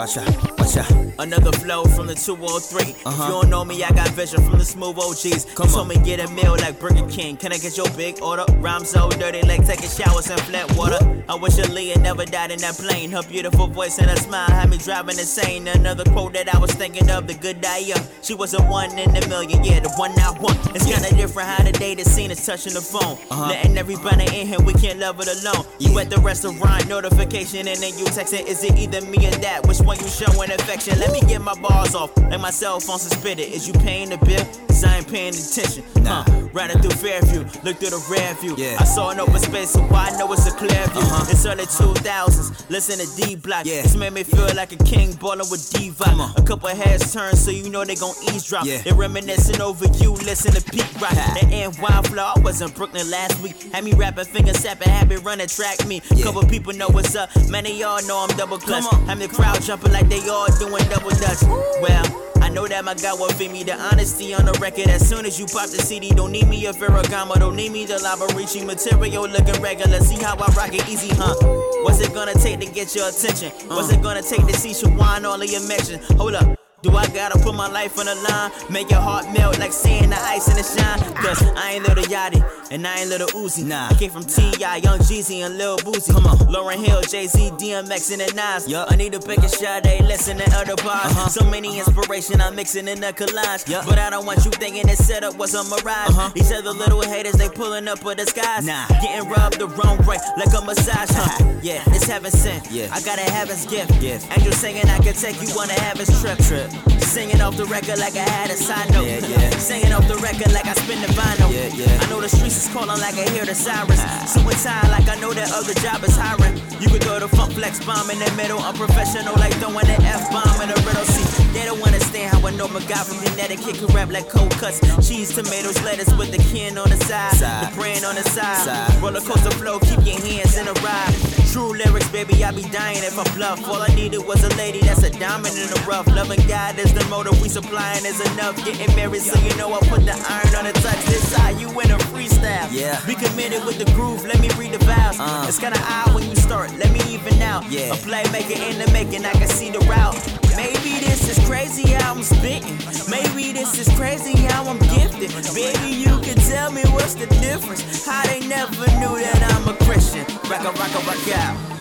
Watch 0.02 0.16
out, 0.16 0.58
watch 0.58 0.76
out. 0.78 0.90
Another 1.20 1.52
flow 1.52 1.84
from 1.84 2.08
the 2.08 2.14
203. 2.16 2.90
If 2.90 2.96
you 2.96 3.28
don't 3.28 3.48
know 3.48 3.64
me, 3.64 3.84
I 3.84 3.90
got 3.92 4.08
vision 4.08 4.42
from 4.42 4.58
the 4.58 4.64
smooth 4.64 4.98
OGs. 4.98 5.46
Uh-huh. 5.46 5.54
Come 5.54 5.68
you 5.68 5.74
told 5.74 5.78
on. 5.78 5.88
me 5.88 6.04
get 6.04 6.18
a 6.18 6.28
meal 6.32 6.56
like 6.58 6.80
Burger 6.80 7.06
King. 7.08 7.36
Can 7.36 7.52
I 7.52 7.58
get 7.58 7.76
your 7.76 7.88
big 7.90 8.20
order? 8.20 8.44
Rhyme 8.56 8.84
so 8.84 9.08
dirty 9.10 9.42
like 9.42 9.64
taking 9.64 9.88
showers 9.88 10.28
in 10.28 10.38
flat 10.38 10.76
water. 10.76 10.98
I 11.28 11.36
wish 11.36 11.52
Aaliyah 11.52 12.02
never 12.02 12.24
died 12.24 12.50
in 12.50 12.58
that 12.60 12.74
plane. 12.74 13.12
Her 13.12 13.22
beautiful 13.22 13.68
voice 13.68 13.98
and 13.98 14.10
her 14.10 14.16
smile 14.16 14.50
had 14.50 14.70
me 14.70 14.78
driving 14.78 15.18
insane. 15.18 15.68
Another 15.68 16.04
quote 16.10 16.32
that 16.32 16.52
I 16.52 16.58
was 16.58 16.72
thinking 16.72 17.08
of, 17.08 17.28
the 17.28 17.34
good 17.34 17.64
young. 17.86 18.02
She 18.22 18.34
was 18.34 18.54
a 18.54 18.62
one 18.62 18.98
in 18.98 19.14
a 19.14 19.28
million, 19.28 19.62
yeah, 19.62 19.78
the 19.78 19.90
one 19.90 20.10
I 20.18 20.32
want. 20.40 20.58
It's 20.74 20.84
kinda 20.84 21.14
different 21.14 21.48
how 21.48 21.62
the 21.62 21.72
day 21.72 21.94
the 21.94 22.04
scene 22.04 22.32
is 22.32 22.44
touching 22.44 22.74
the 22.74 22.80
phone. 22.80 23.18
Uh-huh. 23.30 23.50
Letting 23.50 23.78
everybody 23.78 24.24
in 24.24 24.48
here, 24.48 24.60
we 24.60 24.72
can't 24.74 24.98
love 24.98 25.20
it 25.20 25.28
alone. 25.28 25.64
You 25.78 25.96
at 26.00 26.10
the 26.10 26.18
restaurant, 26.18 26.88
notification, 26.88 27.68
and 27.68 27.78
then 27.78 27.96
you 27.96 28.06
texting, 28.06 28.46
is 28.46 28.64
it 28.64 28.76
either 28.76 29.00
me 29.02 29.28
or 29.28 29.30
that? 29.46 29.66
Which 29.68 29.80
one 29.80 29.91
you 30.00 30.08
showing 30.08 30.50
affection? 30.50 30.98
Let 30.98 31.12
me 31.12 31.20
get 31.20 31.40
my 31.40 31.54
bars 31.60 31.94
off, 31.94 32.16
like 32.16 32.40
my 32.40 32.50
cell 32.50 32.80
phone 32.80 32.98
suspended. 32.98 33.48
Is 33.52 33.66
you 33.66 33.74
paying 33.74 34.10
the 34.10 34.18
bill? 34.18 34.44
Cause 34.68 34.84
I 34.84 34.98
ain't 34.98 35.08
paying 35.08 35.34
attention. 35.34 35.84
Nah. 36.02 36.24
Huh. 36.26 36.48
Riding 36.52 36.80
through 36.80 36.90
Fairview, 36.90 37.40
look 37.64 37.76
through 37.78 37.90
the 37.90 38.06
rear 38.10 38.34
view. 38.40 38.54
Yeah. 38.56 38.76
I 38.78 38.84
saw 38.84 39.10
an 39.10 39.20
open 39.20 39.38
space, 39.38 39.70
so 39.70 39.80
I 39.90 40.16
know 40.18 40.30
it's 40.32 40.46
a 40.46 40.50
clear 40.50 40.70
view. 40.70 41.00
Uh-huh. 41.00 41.30
It's 41.30 41.46
early 41.46 41.64
2000s, 41.64 42.68
listen 42.68 42.98
to 42.98 43.08
D 43.16 43.36
Block. 43.36 43.64
Yeah. 43.64 43.82
This 43.82 43.96
made 43.96 44.12
me 44.12 44.22
feel 44.22 44.54
like 44.54 44.72
a 44.72 44.76
king 44.84 45.12
ballin' 45.14 45.48
with 45.50 45.70
Diva. 45.72 46.04
Come 46.04 46.20
on. 46.20 46.32
A 46.36 46.42
couple 46.42 46.68
heads 46.68 47.12
turned, 47.12 47.38
so 47.38 47.50
you 47.50 47.70
know 47.70 47.84
they 47.84 47.94
gon' 47.94 48.14
eavesdrop. 48.24 48.66
Yeah. 48.66 48.82
They 48.82 48.92
reminiscing 48.92 49.60
over 49.60 49.86
you, 49.98 50.12
listen 50.12 50.52
to 50.52 50.62
Pete 50.70 50.92
Rock. 51.00 51.12
The 51.12 51.46
NY 51.46 52.02
flow, 52.08 52.32
I 52.36 52.40
was 52.40 52.60
in 52.60 52.70
Brooklyn 52.70 53.10
last 53.10 53.40
week. 53.40 53.60
Had 53.72 53.84
me 53.84 53.92
rapping, 53.92 54.24
finger 54.26 54.52
sapping, 54.52 54.88
had 54.88 55.08
me 55.08 55.16
running 55.16 55.48
track 55.48 55.86
me. 55.86 56.02
Yeah. 56.14 56.24
Couple 56.24 56.42
people 56.44 56.72
know 56.72 56.88
what's 56.88 57.14
up, 57.16 57.30
many 57.48 57.78
y'all 57.78 58.04
know 58.06 58.26
I'm 58.28 58.36
double 58.36 58.58
clutch. 58.58 58.84
Had 59.06 59.18
me 59.18 59.28
crowd 59.28 59.62
jumping 59.72 59.92
like 59.92 60.08
they 60.10 60.20
all 60.28 60.46
doing 60.58 60.84
double 60.90 61.08
dutch. 61.08 61.42
Well, 61.80 62.04
I 62.42 62.50
know 62.50 62.68
that 62.68 62.84
my 62.84 62.92
God 62.92 63.18
will 63.18 63.30
feed 63.30 63.52
me 63.52 63.64
the 63.64 63.74
honesty 63.74 64.34
on 64.34 64.44
the 64.44 64.52
record. 64.60 64.88
As 64.88 65.08
soon 65.08 65.24
as 65.24 65.38
you 65.40 65.46
pop 65.46 65.70
the 65.70 65.78
CD, 65.78 66.10
don't 66.10 66.30
need 66.30 66.46
me 66.46 66.66
a 66.66 66.74
Ferragamo, 66.74 67.36
don't 67.38 67.56
need 67.56 67.72
me 67.72 67.86
the 67.86 67.94
Labarici 67.94 68.66
material 68.66 69.26
looking 69.26 69.62
regular. 69.62 70.00
See 70.00 70.22
how 70.22 70.36
I 70.36 70.52
rock 70.52 70.74
it 70.74 70.86
easy, 70.90 71.08
huh? 71.14 71.34
What's 71.84 72.00
it 72.00 72.12
gonna 72.12 72.34
take 72.34 72.60
to 72.60 72.66
get 72.66 72.94
your 72.94 73.08
attention? 73.08 73.50
What's 73.68 73.90
it 73.90 74.02
gonna 74.02 74.20
take 74.20 74.46
to 74.46 74.52
see 74.52 74.72
Shawan 74.72 75.24
all 75.24 75.40
of 75.40 75.50
your 75.50 75.66
mentions? 75.66 76.06
Hold 76.18 76.34
up. 76.34 76.61
Do 76.82 76.96
I 76.96 77.06
gotta 77.06 77.38
put 77.38 77.54
my 77.54 77.68
life 77.68 77.96
on 77.96 78.06
the 78.06 78.14
line? 78.16 78.50
Make 78.68 78.90
your 78.90 79.00
heart 79.00 79.32
melt 79.32 79.56
like 79.60 79.72
seeing 79.72 80.10
the 80.10 80.16
ice 80.18 80.48
in 80.48 80.56
the 80.56 80.64
shine? 80.64 80.98
Cause 81.14 81.40
I 81.56 81.74
ain't 81.74 81.86
little 81.86 82.02
Yachty 82.04 82.42
and 82.72 82.86
I 82.86 83.00
ain't 83.00 83.10
little 83.10 83.28
Uzi. 83.28 83.64
Nah. 83.64 83.88
I 83.90 83.94
came 83.94 84.10
from 84.10 84.24
T.I., 84.24 84.76
Young 84.76 84.98
Jeezy, 84.98 85.44
and 85.44 85.58
Lil 85.58 85.76
Boosie. 85.78 86.12
Come 86.12 86.26
on. 86.26 86.38
Lauryn 86.38 86.84
Hill, 86.84 87.02
Jay 87.02 87.26
Z, 87.26 87.50
DMX, 87.58 88.10
and 88.12 88.20
the 88.22 88.34
Nas. 88.34 88.66
Yup. 88.66 88.90
I 88.90 88.96
need 88.96 89.12
to 89.12 89.20
pick 89.20 89.38
a 89.38 89.48
shot, 89.48 89.84
they 89.84 90.00
listen 90.00 90.38
to 90.38 90.50
other 90.56 90.74
bars. 90.76 91.12
Uh-huh. 91.12 91.28
So 91.28 91.44
many 91.44 91.78
inspiration, 91.78 92.40
I'm 92.40 92.56
mixing 92.56 92.88
in 92.88 93.04
a 93.04 93.12
collage. 93.12 93.68
Yup. 93.68 93.86
But 93.86 93.98
I 93.98 94.10
don't 94.10 94.26
want 94.26 94.44
you 94.44 94.50
thinking 94.50 94.86
this 94.86 95.06
setup 95.06 95.36
was 95.36 95.54
a 95.54 95.62
mirage. 95.64 96.10
Uh-huh. 96.10 96.30
These 96.34 96.50
other 96.50 96.72
little 96.72 97.02
haters, 97.02 97.34
they 97.34 97.48
pulling 97.48 97.88
up 97.88 98.02
with 98.04 98.18
the 98.18 98.26
skies. 98.26 98.66
Nah. 98.66 98.88
Getting 98.88 99.28
rubbed 99.28 99.58
the 99.58 99.68
wrong 99.68 99.98
way, 100.06 100.16
like 100.36 100.52
a 100.56 100.64
massage. 100.64 101.10
Huh? 101.12 101.54
yeah, 101.62 101.84
it's 101.88 102.06
heaven 102.06 102.30
sent. 102.30 102.70
Yeah. 102.72 102.88
I 102.90 103.02
got 103.02 103.18
a 103.18 103.30
heaven's 103.30 103.66
gift. 103.66 104.00
Gift. 104.00 104.32
Angel 104.36 104.52
singing, 104.52 104.88
I 104.88 104.98
can 104.98 105.14
take 105.14 105.40
you 105.42 105.48
on 105.60 105.68
a 105.68 105.74
heaven's 105.74 106.08
trip. 106.20 106.38
Trip. 106.38 106.71
Singing 107.12 107.42
off 107.42 107.58
the 107.58 107.66
record 107.66 107.98
like 107.98 108.16
I 108.16 108.24
had 108.24 108.48
a 108.48 108.56
side 108.56 108.90
note. 108.90 109.04
Yeah, 109.04 109.20
yeah. 109.28 109.50
Singing 109.60 109.92
off 109.92 110.08
the 110.08 110.16
record 110.16 110.50
like 110.56 110.64
I 110.64 110.72
spin 110.72 110.96
the 111.02 111.12
vinyl. 111.12 111.52
Yeah, 111.52 111.68
yeah. 111.76 112.00
I 112.00 112.08
know 112.08 112.22
the 112.22 112.28
streets 112.28 112.56
is 112.56 112.72
calling 112.72 112.88
like 113.04 113.20
I 113.20 113.28
hear 113.28 113.44
the 113.44 113.54
sirens. 113.54 114.00
Suit 114.32 114.48
and 114.48 114.56
tie 114.56 114.88
like 114.88 115.04
I 115.12 115.20
know 115.20 115.34
that 115.34 115.52
other 115.52 115.74
job 115.84 116.02
is 116.08 116.16
hiring. 116.16 116.56
You 116.80 116.88
could 116.88 117.04
throw 117.04 117.20
the 117.20 117.28
Funk 117.28 117.52
Flex 117.52 117.84
bomb 117.84 118.08
in 118.08 118.18
the 118.18 118.32
middle. 118.32 118.58
I'm 118.60 118.72
professional 118.72 119.36
like 119.36 119.52
throwing 119.60 119.84
an 119.92 120.00
F 120.00 120.32
bomb 120.32 120.56
in 120.64 120.72
a 120.72 120.78
riddle. 120.88 121.04
See, 121.04 121.28
they 121.52 121.68
don't 121.68 121.84
understand 121.84 122.32
how 122.32 122.48
I 122.48 122.50
know 122.56 122.66
my 122.72 122.80
guy 122.88 123.04
from 123.04 123.20
Connecticut 123.20 123.76
can 123.76 123.92
rap 123.92 124.08
like 124.08 124.32
cold 124.32 124.56
cuts. 124.56 124.80
Cheese, 125.06 125.36
tomatoes, 125.36 125.76
lettuce 125.84 126.16
with 126.16 126.32
the 126.32 126.40
kin 126.48 126.78
on 126.78 126.88
the 126.88 126.96
side. 126.96 127.36
Side. 127.36 127.68
The 127.68 127.76
brand 127.76 128.08
on 128.08 128.16
the 128.16 128.24
side. 128.24 128.64
Side. 128.64 129.02
Roller 129.04 129.20
coaster 129.20 129.52
flow, 129.60 129.78
keep 129.84 130.00
your 130.00 130.16
hands 130.16 130.56
in 130.56 130.64
a 130.64 130.72
ride. 130.80 131.12
True 131.52 131.76
lyrics, 131.76 132.08
baby, 132.08 132.42
I 132.42 132.56
be 132.56 132.64
dying 132.72 133.04
if 133.04 133.20
I 133.20 133.28
bluff. 133.36 133.60
All 133.68 133.82
I 133.82 133.92
needed 133.92 134.24
was 134.24 134.42
a 134.42 134.48
lady 134.56 134.80
that's 134.80 135.04
a 135.04 135.10
diamond 135.10 135.52
in 135.60 135.68
the 135.68 135.84
rough. 135.86 136.06
Loving 136.08 136.40
God 136.48 136.78
is 136.78 136.88
the 136.94 137.01
motive 137.08 137.40
we 137.40 137.48
supplying 137.48 138.04
is 138.04 138.20
enough. 138.32 138.56
Getting 138.64 138.94
married, 138.96 139.22
so 139.22 139.38
you 139.40 139.54
know 139.56 139.72
I 139.72 139.80
put 139.88 140.04
the 140.04 140.14
iron 140.28 140.54
on 140.56 140.64
the 140.64 140.72
touch. 140.80 141.04
This 141.06 141.26
side, 141.32 141.60
you 141.60 141.68
in 141.80 141.90
a 141.90 141.98
freestyle. 142.10 142.68
Yeah. 142.70 143.00
Be 143.06 143.14
committed 143.14 143.64
with 143.64 143.78
the 143.78 143.90
groove, 143.92 144.24
let 144.24 144.40
me 144.40 144.48
read 144.58 144.72
the 144.72 144.84
vows. 144.84 145.18
Uh. 145.18 145.44
It's 145.48 145.58
kinda 145.58 145.78
odd 145.80 146.14
when 146.14 146.28
you 146.28 146.36
start, 146.36 146.70
let 146.78 146.90
me 146.92 147.00
even 147.08 147.40
out. 147.42 147.70
Yeah. 147.70 147.92
A 147.92 147.96
playmaker 147.96 148.58
in 148.70 148.78
the 148.78 148.90
making, 148.92 149.24
I 149.24 149.32
can 149.32 149.48
see 149.48 149.70
the 149.70 149.80
route. 149.80 150.16
Maybe 150.56 151.00
this 151.00 151.28
is 151.28 151.38
crazy 151.46 151.92
how 151.92 152.14
I'm 152.14 152.22
spitting. 152.22 152.76
Maybe 153.10 153.52
this 153.52 153.78
is 153.78 153.88
crazy 153.96 154.36
how 154.36 154.68
I'm 154.68 154.78
gifted. 154.78 155.30
Baby, 155.54 155.94
you 155.94 156.18
can 156.20 156.36
tell 156.36 156.70
me 156.70 156.82
what's 156.92 157.14
the 157.14 157.26
difference. 157.40 158.04
How 158.04 158.22
they 158.24 158.40
never 158.46 158.86
knew 159.00 159.16
that 159.18 159.40
I'm 159.54 159.68
a 159.68 159.76
Christian. 159.84 160.26
Rock 160.50 160.64
a 160.64 160.72
rock 160.78 160.92
a 160.94 161.00
rock 161.06 161.28
out. 161.36 161.71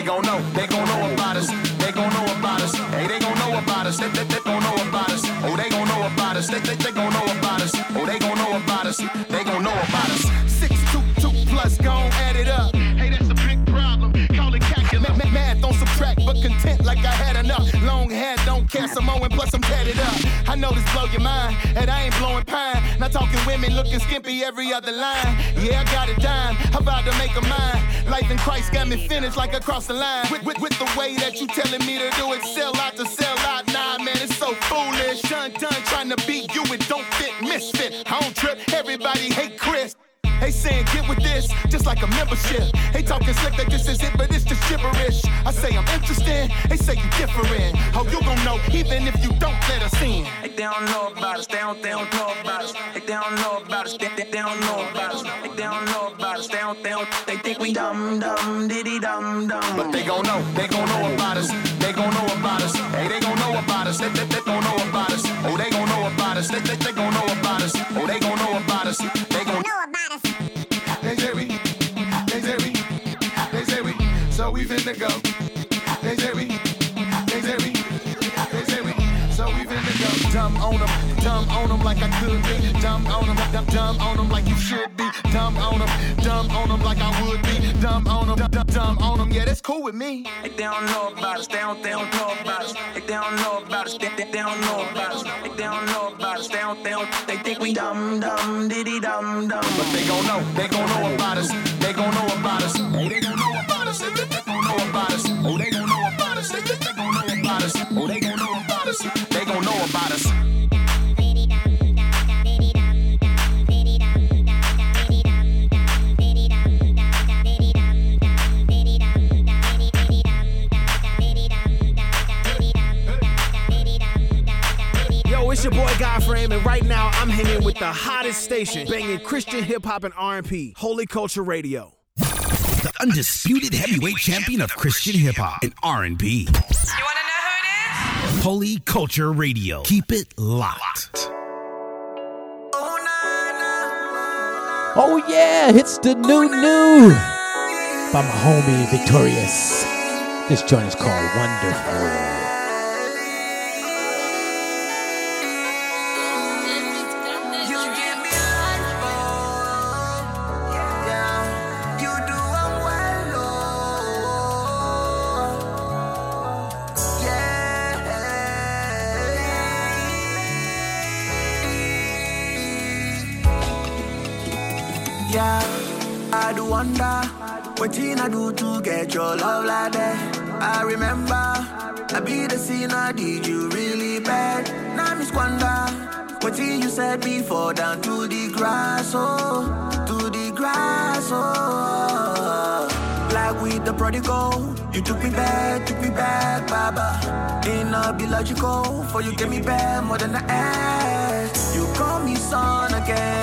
They 0.00 0.06
gon' 0.06 0.22
know, 0.22 0.39
talking 23.10 23.44
women 23.46 23.74
looking 23.74 23.98
skimpy 23.98 24.42
every 24.44 24.72
other 24.72 24.92
line. 24.92 25.36
Yeah, 25.56 25.80
I 25.80 25.84
got 25.92 26.08
it 26.08 26.18
dime. 26.20 26.56
About 26.74 27.04
to 27.04 27.12
make 27.18 27.34
a 27.36 27.42
mine? 27.42 27.82
Life 28.08 28.30
in 28.30 28.38
Christ 28.38 28.72
got 28.72 28.88
me 28.88 29.06
finished 29.08 29.36
like 29.36 29.54
across 29.54 29.86
the 29.86 29.94
line. 29.94 30.26
With, 30.30 30.44
with, 30.44 30.58
with 30.60 30.78
the 30.78 30.90
way 30.98 31.16
that 31.16 31.40
you 31.40 31.46
telling 31.48 31.84
me 31.86 31.98
to 31.98 32.10
do 32.16 32.32
it, 32.32 32.42
sell 32.44 32.76
out 32.76 32.96
to 32.96 33.06
sell 33.06 33.38
out. 33.40 33.66
Nah, 33.72 33.98
man, 33.98 34.16
it's 34.16 34.36
so 34.36 34.54
foolish. 34.54 35.22
Done, 35.22 35.52
done, 35.52 35.82
trying 35.84 36.10
to 36.10 36.16
beat 36.26 36.54
you, 36.54 36.62
it 36.72 36.86
don't 36.88 37.06
fit. 37.14 37.32
Misfit, 37.42 38.04
I 38.06 38.20
don't 38.20 38.36
trip. 38.36 38.58
Everybody 38.72 39.32
hate 39.32 39.58
Chris. 39.58 39.96
They 40.40 40.50
saying 40.50 40.86
get 40.92 41.08
with 41.08 41.22
this, 41.22 41.48
just 41.68 41.86
like 41.86 42.02
a 42.02 42.06
membership. 42.06 42.64
They 42.92 43.02
talking 43.02 43.34
slick 43.34 43.56
that 43.56 43.68
this 43.70 43.86
is 43.88 44.02
it, 44.02 44.12
but 44.16 44.34
it's 44.34 44.44
just 44.44 44.62
gibberish. 44.68 45.22
I 45.44 45.52
say 45.52 45.76
I'm 45.76 45.86
interested, 45.88 46.50
they 46.68 46.76
say 46.76 46.94
you 46.94 47.10
different. 47.20 47.76
How 47.94 48.04
you 48.04 48.20
gon' 48.20 48.42
know 48.44 48.58
even 48.72 49.06
if 49.06 49.22
you 49.22 49.30
don't 49.38 49.60
let 49.68 49.82
us 49.82 49.94
in? 50.02 50.24
Like 50.40 50.56
they 50.56 50.64
don't 50.64 50.84
know 50.86 51.12
about 51.12 51.38
us, 51.38 51.46
they 51.46 51.58
don't, 51.58 51.82
they 51.82 51.90
don't 51.90 52.12
know 52.14 52.32
about 52.40 52.64
us. 52.64 52.74
Like 52.94 53.06
they 53.06 53.12
don't 53.12 53.34
know 53.36 53.62
about 53.64 53.86
us, 53.86 53.96
they, 53.98 54.08
they, 54.16 54.24
they 54.24 54.40
don't 54.40 54.60
know 54.60 54.88
about 54.90 55.14
us. 55.14 55.24
Like 55.24 55.56
they 55.56 55.62
don't 55.62 55.84
know 55.84 56.12
about 56.14 56.38
us, 56.38 56.48
they 56.48 56.58
don't, 56.58 56.82
they 56.82 56.90
don't, 56.90 57.08
they 57.26 57.36
think 57.36 57.58
we 57.58 57.72
dumb, 57.72 58.18
dumb, 58.18 58.66
diddy 58.66 58.98
dumb, 58.98 59.46
dumb. 59.46 59.76
But 59.76 59.92
they 59.92 60.04
gon' 60.04 60.24
know, 60.24 60.42
they 60.54 60.66
gon' 60.68 60.88
know 60.88 61.14
about 61.14 61.36
us. 61.36 61.50
They 61.78 61.92
gon' 61.92 62.12
know 62.14 62.26
about 62.38 62.62
us. 62.62 62.74
Hey, 62.96 63.08
they 63.08 63.20
gon' 63.20 63.38
know 63.38 63.58
about 63.58 63.86
us. 63.86 63.98
They, 63.98 64.08
they, 64.08 64.24
they 64.24 64.40
gon' 64.40 64.64
know 64.64 64.76
about 64.88 65.12
us. 65.12 65.22
Oh, 65.44 65.56
they 65.56 65.70
gon' 65.70 65.88
know 65.88 66.06
about 66.06 66.36
us. 66.36 66.48
They, 66.48 66.60
they, 66.60 66.76
they 66.76 66.92
gon' 66.92 67.12
know 67.12 67.24
about 67.24 67.62
us. 67.62 67.74
Oh, 67.96 68.06
they 68.06 68.18
gon' 68.20 68.38
know 68.38 68.58
about 68.58 68.86
us. 68.86 69.29
So 74.50 74.54
we 74.54 74.64
finna 74.64 74.98
go. 74.98 75.06
They 76.02 76.16
say 76.16 76.32
we, 76.32 76.46
they 77.30 77.40
say 77.40 77.54
we, 77.62 77.70
they 78.50 78.64
say 78.64 78.80
we. 78.80 78.92
So 79.30 79.46
we 79.46 79.62
finna 79.62 79.94
go. 80.02 80.30
Dumb 80.32 80.56
on 80.56 80.76
them, 80.76 81.16
dumb 81.18 81.48
on 81.50 81.68
them 81.68 81.80
like 81.84 82.02
I 82.02 82.10
could 82.18 82.42
be. 82.42 82.80
Dumb 82.80 83.06
on 83.06 83.28
them, 83.28 83.36
dumb, 83.52 83.64
dumb 83.66 84.00
on 84.00 84.16
them 84.16 84.28
like 84.28 84.48
you 84.48 84.56
should 84.56 84.96
be. 84.96 85.08
Dumb 85.30 85.56
on 85.56 85.78
them, 85.78 85.88
dumb 86.16 86.50
on 86.50 86.68
them 86.68 86.82
like 86.82 86.98
I 86.98 87.22
would 87.22 87.40
be. 87.42 87.72
Dumb 87.80 88.08
on 88.08 88.26
them, 88.26 88.38
dumb, 88.38 88.50
dumb, 88.50 88.66
dumb 88.66 88.98
on 88.98 89.18
them. 89.18 89.30
Yeah, 89.30 89.44
that's 89.44 89.60
cool 89.60 89.84
with 89.84 89.94
me. 89.94 90.26
Like 90.42 90.56
they 90.56 90.64
don't 90.64 90.84
know 90.86 91.12
about 91.12 91.38
us, 91.38 91.46
they 91.46 91.58
don't, 91.58 91.80
they 91.80 91.90
don't 91.90 92.12
know 92.12 92.34
about 92.42 92.62
us. 92.62 92.74
Like 92.74 93.06
they 93.06 93.14
don't 93.14 93.36
know 93.36 93.62
about 93.64 93.86
us, 93.86 93.98
they, 93.98 94.08
they, 94.16 94.24
they 94.32 94.42
don't 94.42 94.60
know 94.62 94.84
about 94.90 95.14
us. 95.14 95.24
Like 95.24 95.56
they 95.56 95.62
don't 95.62 95.86
know 95.86 96.08
about 96.08 96.40
us, 96.40 96.48
they 96.48 96.58
don't, 96.58 96.82
they 96.82 96.90
don't, 96.90 97.08
they 97.28 97.36
think 97.36 97.60
we 97.60 97.72
dumb, 97.72 98.18
dumb, 98.18 98.66
diddy 98.66 98.98
dumb, 98.98 99.46
dumb. 99.46 99.62
But 99.62 99.92
they 99.92 100.04
gon' 100.08 100.26
know, 100.26 100.42
they 100.54 100.66
gon' 100.66 100.88
know 100.88 101.14
about 101.14 101.38
us. 101.38 101.52
They 101.78 101.92
gon' 101.92 102.12
know 102.12 102.26
about 102.34 102.64
us. 102.64 102.72
They 102.72 103.20
gon' 103.20 103.36
know 103.36 103.52
about 103.52 103.68
us. 103.68 103.69
Yo, 125.26 125.50
it's 125.50 125.62
your 125.62 125.72
boy 125.72 125.86
Godframe, 125.98 126.54
and 126.54 126.64
right 126.64 126.84
now 126.84 127.10
I'm 127.14 127.28
hanging 127.28 127.62
with 127.64 127.78
the 127.78 127.92
hottest 127.92 128.42
station, 128.42 128.88
banging 128.88 129.20
Christian 129.20 129.62
hip 129.62 129.84
hop 129.84 130.04
and 130.04 130.14
R&B, 130.16 130.74
Holy 130.78 131.04
Culture 131.06 131.42
Radio. 131.42 131.99
The 133.00 133.06
undisputed 133.06 133.72
heavyweight 133.72 134.16
champion 134.16 134.60
of 134.60 134.74
Christian 134.76 135.18
hip 135.18 135.36
hop 135.36 135.62
and 135.62 135.72
R&B. 135.82 136.40
You 136.40 136.44
want 136.44 136.56
to 136.56 136.64
know 136.66 137.40
who 137.40 137.48
it 137.56 138.36
is? 138.36 138.42
Holy 138.42 138.78
Culture 138.80 139.32
Radio. 139.32 139.82
Keep 139.84 140.12
it 140.12 140.38
locked. 140.38 141.30
Oh, 144.92 144.96
oh 144.96 145.16
yeah, 145.28 145.70
it's 145.70 145.96
the 145.98 146.10
oh, 146.10 146.20
new 146.20 146.50
new 146.50 147.14
by 148.12 148.20
my 148.20 148.28
homie 148.28 148.90
Victorious. 148.90 149.82
This 150.48 150.62
joint 150.62 150.88
is 150.88 150.94
called 150.94 151.30
Wonderful. 151.36 152.39
Logical, 198.60 199.02
for 199.04 199.22
you 199.22 199.34
give 199.34 199.50
me 199.50 199.60
back 199.60 200.04
more 200.04 200.18
than 200.18 200.34
I 200.34 200.42
asked. 200.48 201.74
You 201.74 201.86
call 201.94 202.20
me 202.20 202.34
son 202.36 202.94
again, 202.94 203.39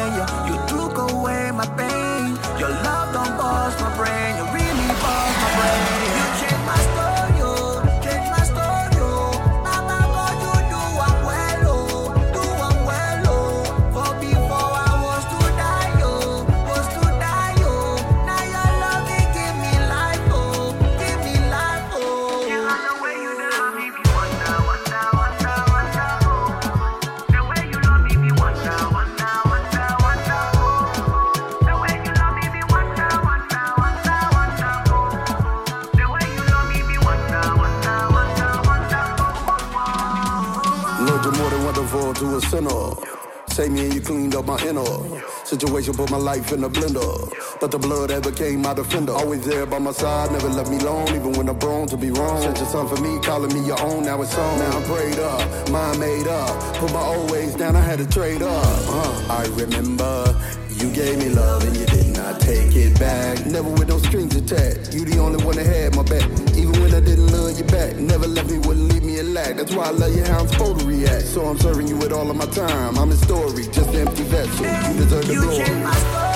and 43.79 43.93
you 43.93 44.01
cleaned 44.01 44.35
up 44.35 44.45
my 44.45 44.59
inner. 44.65 44.83
Situation 45.43 45.93
put 45.93 46.09
my 46.09 46.17
life 46.17 46.51
in 46.51 46.63
a 46.63 46.69
blender. 46.69 47.33
But 47.59 47.71
the 47.71 47.79
blood 47.79 48.11
ever 48.11 48.31
came 48.31 48.61
my 48.61 48.73
defender. 48.73 49.13
Always 49.13 49.45
there 49.45 49.65
by 49.65 49.79
my 49.79 49.91
side, 49.91 50.31
never 50.31 50.49
left 50.49 50.69
me 50.69 50.77
alone, 50.79 51.09
even 51.09 51.33
when 51.33 51.49
I'm 51.49 51.59
prone 51.59 51.87
to 51.87 51.97
be 51.97 52.11
wrong. 52.11 52.41
Sent 52.41 52.57
your 52.57 52.67
son 52.67 52.87
for 52.87 53.01
me, 53.01 53.19
calling 53.21 53.53
me 53.53 53.65
your 53.65 53.79
own, 53.81 54.03
now 54.03 54.21
it's 54.21 54.37
on. 54.37 54.59
Now 54.59 54.77
I'm 54.77 54.83
prayed 54.83 55.19
up, 55.19 55.69
mind 55.69 55.99
made 55.99 56.27
up. 56.27 56.75
Put 56.77 56.93
my 56.93 57.01
old 57.01 57.31
ways 57.31 57.55
down, 57.55 57.75
I 57.75 57.81
had 57.81 57.99
to 57.99 58.07
trade 58.07 58.41
up. 58.41 58.65
Uh, 58.87 59.27
I 59.29 59.45
remember 59.55 60.35
you 60.69 60.91
gave 60.91 61.17
me 61.19 61.29
love 61.29 61.63
and 61.63 61.75
you 61.75 61.85
did. 61.85 61.96
I 62.27 62.33
take 62.39 62.75
it 62.75 62.99
back. 62.99 63.45
Never 63.45 63.69
with 63.69 63.87
no 63.87 63.99
strings 63.99 64.35
attached. 64.35 64.93
You 64.93 65.05
the 65.05 65.17
only 65.17 65.41
one 65.45 65.55
that 65.55 65.65
had 65.65 65.95
my 65.95 66.03
back. 66.03 66.27
Even 66.57 66.73
when 66.81 66.93
I 66.93 66.99
didn't 66.99 67.31
love 67.31 67.57
you 67.57 67.63
back. 67.63 67.95
Never 67.95 68.27
left 68.27 68.51
me, 68.51 68.57
wouldn't 68.57 68.91
leave 68.91 69.03
me 69.03 69.17
in 69.19 69.33
lack. 69.33 69.55
That's 69.55 69.73
why 69.73 69.85
I 69.85 69.91
love 69.91 70.13
you 70.13 70.25
how 70.25 70.39
I'm 70.39 70.47
supposed 70.49 70.81
to 70.81 70.85
react. 70.85 71.23
So 71.23 71.45
I'm 71.45 71.57
serving 71.57 71.87
you 71.87 71.95
with 71.95 72.11
all 72.11 72.29
of 72.29 72.35
my 72.35 72.47
time. 72.47 72.97
I'm 72.97 73.11
a 73.11 73.15
story, 73.15 73.63
just 73.71 73.89
an 73.95 74.07
empty 74.07 74.23
vessel. 74.23 74.65
You 74.65 74.99
deserve 74.99 75.25
the 75.25 75.35
glory. 75.35 76.26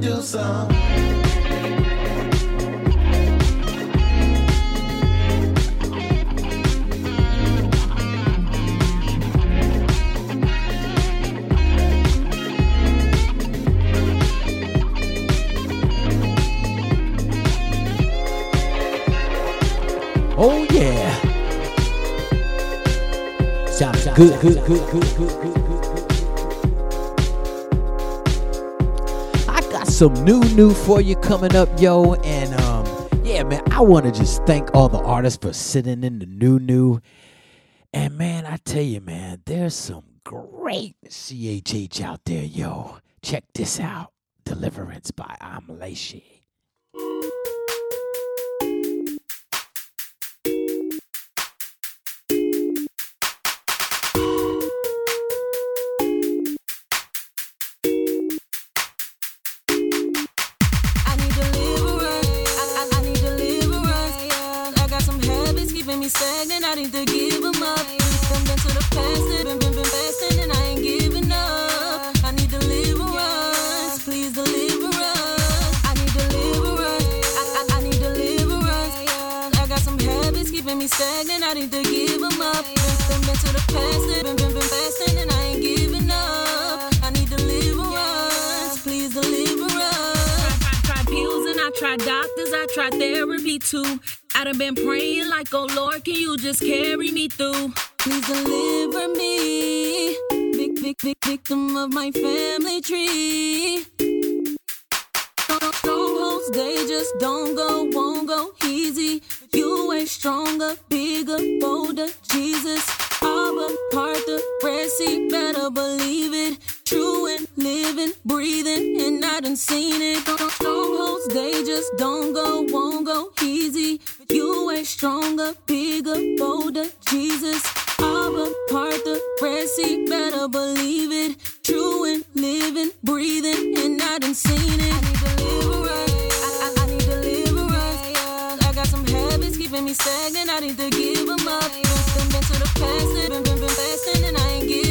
Do 0.00 0.22
some 0.22 1.09
I 24.20 24.26
got 29.72 29.86
some 29.86 30.12
new 30.24 30.40
new 30.40 30.74
for 30.74 31.00
you 31.00 31.16
coming 31.16 31.56
up, 31.56 31.70
yo, 31.80 32.12
and 32.16 32.54
um, 32.60 33.08
yeah, 33.24 33.44
man, 33.44 33.62
I 33.72 33.80
want 33.80 34.04
to 34.04 34.12
just 34.12 34.44
thank 34.44 34.74
all 34.74 34.90
the 34.90 34.98
artists 34.98 35.38
for 35.40 35.54
sitting 35.54 36.04
in 36.04 36.18
the 36.18 36.26
new 36.26 36.58
new. 36.58 37.00
And 37.94 38.18
man, 38.18 38.44
I 38.44 38.58
tell 38.58 38.82
you, 38.82 39.00
man, 39.00 39.40
there's 39.46 39.74
some 39.74 40.04
great 40.22 40.96
CHH 41.08 42.02
out 42.02 42.26
there, 42.26 42.44
yo. 42.44 42.98
Check 43.22 43.44
this 43.54 43.80
out. 43.80 44.12
Deliverance 44.44 45.12
by 45.12 45.34
Amalashi. 45.40 46.29
Need 66.82 66.92
to 66.92 67.04
give 67.04 67.42
them 67.42 67.62
up. 67.62 67.86
Been, 67.86 68.44
been 68.48 68.56
to 68.56 68.68
the 68.72 68.84
past, 68.96 69.44
been, 69.44 69.58
been, 69.58 69.74
been 69.74 69.84
fasting, 69.84 70.40
and 70.40 70.52
I 70.52 70.62
ain't 70.72 70.82
giving 70.82 71.30
up. 71.30 72.16
I 72.24 72.32
need 72.32 72.48
deliverance. 72.48 74.04
Please 74.04 74.32
deliver 74.32 74.88
us. 74.88 75.84
I 75.84 75.92
need 75.98 76.12
deliverance. 76.16 77.04
I, 77.36 77.44
I, 77.58 77.76
I 77.76 77.82
need 77.82 78.00
deliverance. 78.00 78.96
I 79.60 79.66
got 79.68 79.80
some 79.80 79.98
habits 79.98 80.50
keeping 80.50 80.78
me 80.78 80.86
stagnant. 80.86 81.44
I 81.44 81.52
need 81.52 81.70
to 81.70 81.82
give 81.82 82.20
them 82.20 82.40
up. 82.40 82.64
Been, 82.64 83.20
been, 83.28 83.36
to 83.44 83.48
the 83.52 83.64
past, 83.76 84.24
been, 84.24 84.36
been, 84.36 84.52
been 84.56 84.68
fasting, 84.72 85.18
and 85.18 85.30
I 85.30 85.40
ain't 85.52 85.62
giving 85.62 86.10
up. 86.10 86.80
I 87.04 87.10
need 87.12 87.28
deliverance. 87.28 88.82
Please 88.84 89.12
deliver 89.12 89.68
us. 89.68 90.48
I 90.64 90.80
Tried 90.88 91.06
pills 91.08 91.44
and 91.44 91.60
I 91.60 91.70
tried 91.76 92.00
doctors, 92.00 92.52
I 92.54 92.66
tried 92.74 92.94
therapy 92.94 93.58
too. 93.58 94.00
I 94.40 94.44
done 94.44 94.56
been 94.56 94.74
praying 94.74 95.28
like, 95.28 95.52
oh 95.52 95.66
Lord, 95.76 96.02
can 96.02 96.14
you 96.14 96.38
just 96.38 96.60
carry 96.60 97.10
me 97.10 97.28
through? 97.28 97.74
Please 97.98 98.26
deliver 98.26 99.08
me. 99.08 100.16
Big, 100.30 100.80
big, 100.80 100.96
big 101.02 101.16
victim 101.22 101.76
of 101.76 101.92
my 101.92 102.10
family 102.10 102.80
tree. 102.80 103.84
Strongholds, 105.74 106.50
they 106.52 106.74
just 106.88 107.12
don't 107.18 107.54
go, 107.54 107.84
won't 107.92 108.28
go 108.28 108.54
easy. 108.64 109.22
You 109.52 109.92
ain't 109.92 110.08
stronger, 110.08 110.74
bigger, 110.88 111.36
bolder, 111.60 112.08
Jesus. 112.30 112.88
Abba, 113.20 113.76
part 113.92 114.16
the 114.24 114.42
Red 114.64 114.88
Sea, 114.88 115.28
better 115.28 115.68
believe 115.70 116.32
it. 116.32 116.69
True 116.90 117.28
and 117.28 117.46
living, 117.56 118.10
breathing, 118.24 119.00
and 119.00 119.24
I 119.24 119.38
done 119.38 119.54
seen 119.54 120.02
it. 120.02 120.26
Strongholds, 120.26 121.28
they 121.28 121.62
just 121.62 121.96
don't 121.96 122.32
go, 122.32 122.62
won't 122.62 123.06
go 123.06 123.30
easy. 123.44 124.00
You 124.28 124.72
ain't 124.72 124.88
stronger, 124.88 125.54
bigger, 125.66 126.16
bolder, 126.36 126.86
Jesus. 127.08 127.62
Abba, 128.00 128.52
part 128.70 129.04
the 129.04 129.22
Sea, 129.76 130.04
better 130.08 130.48
believe 130.48 131.12
it. 131.12 131.36
True 131.62 132.12
and 132.12 132.24
living, 132.34 132.90
breathing, 133.04 133.78
and 133.78 134.02
I 134.02 134.18
done 134.18 134.34
seen 134.34 134.80
it. 134.80 134.92
I 134.92 135.00
need 135.00 135.38
deliverance. 135.38 136.12
I, 136.42 136.74
I, 136.76 136.82
I 136.82 136.86
need 136.86 137.06
deliverance. 137.06 138.66
I 138.66 138.72
got 138.74 138.88
some 138.88 139.06
habits 139.06 139.56
keeping 139.56 139.84
me 139.84 139.92
stagnant. 139.92 140.50
I 140.50 140.58
need 140.58 140.76
to 140.76 140.90
give 140.90 141.24
them 141.24 141.46
up. 141.46 141.70
Been, 141.70 142.28
been 142.34 142.42
to 142.42 142.56
the 142.58 142.70
past, 142.82 143.30
been, 143.30 143.42
been, 143.44 143.60
been 143.60 143.68
fasting, 143.68 144.24
and 144.24 144.36
I 144.36 144.48
ain't 144.48 144.66
giving 144.66 144.89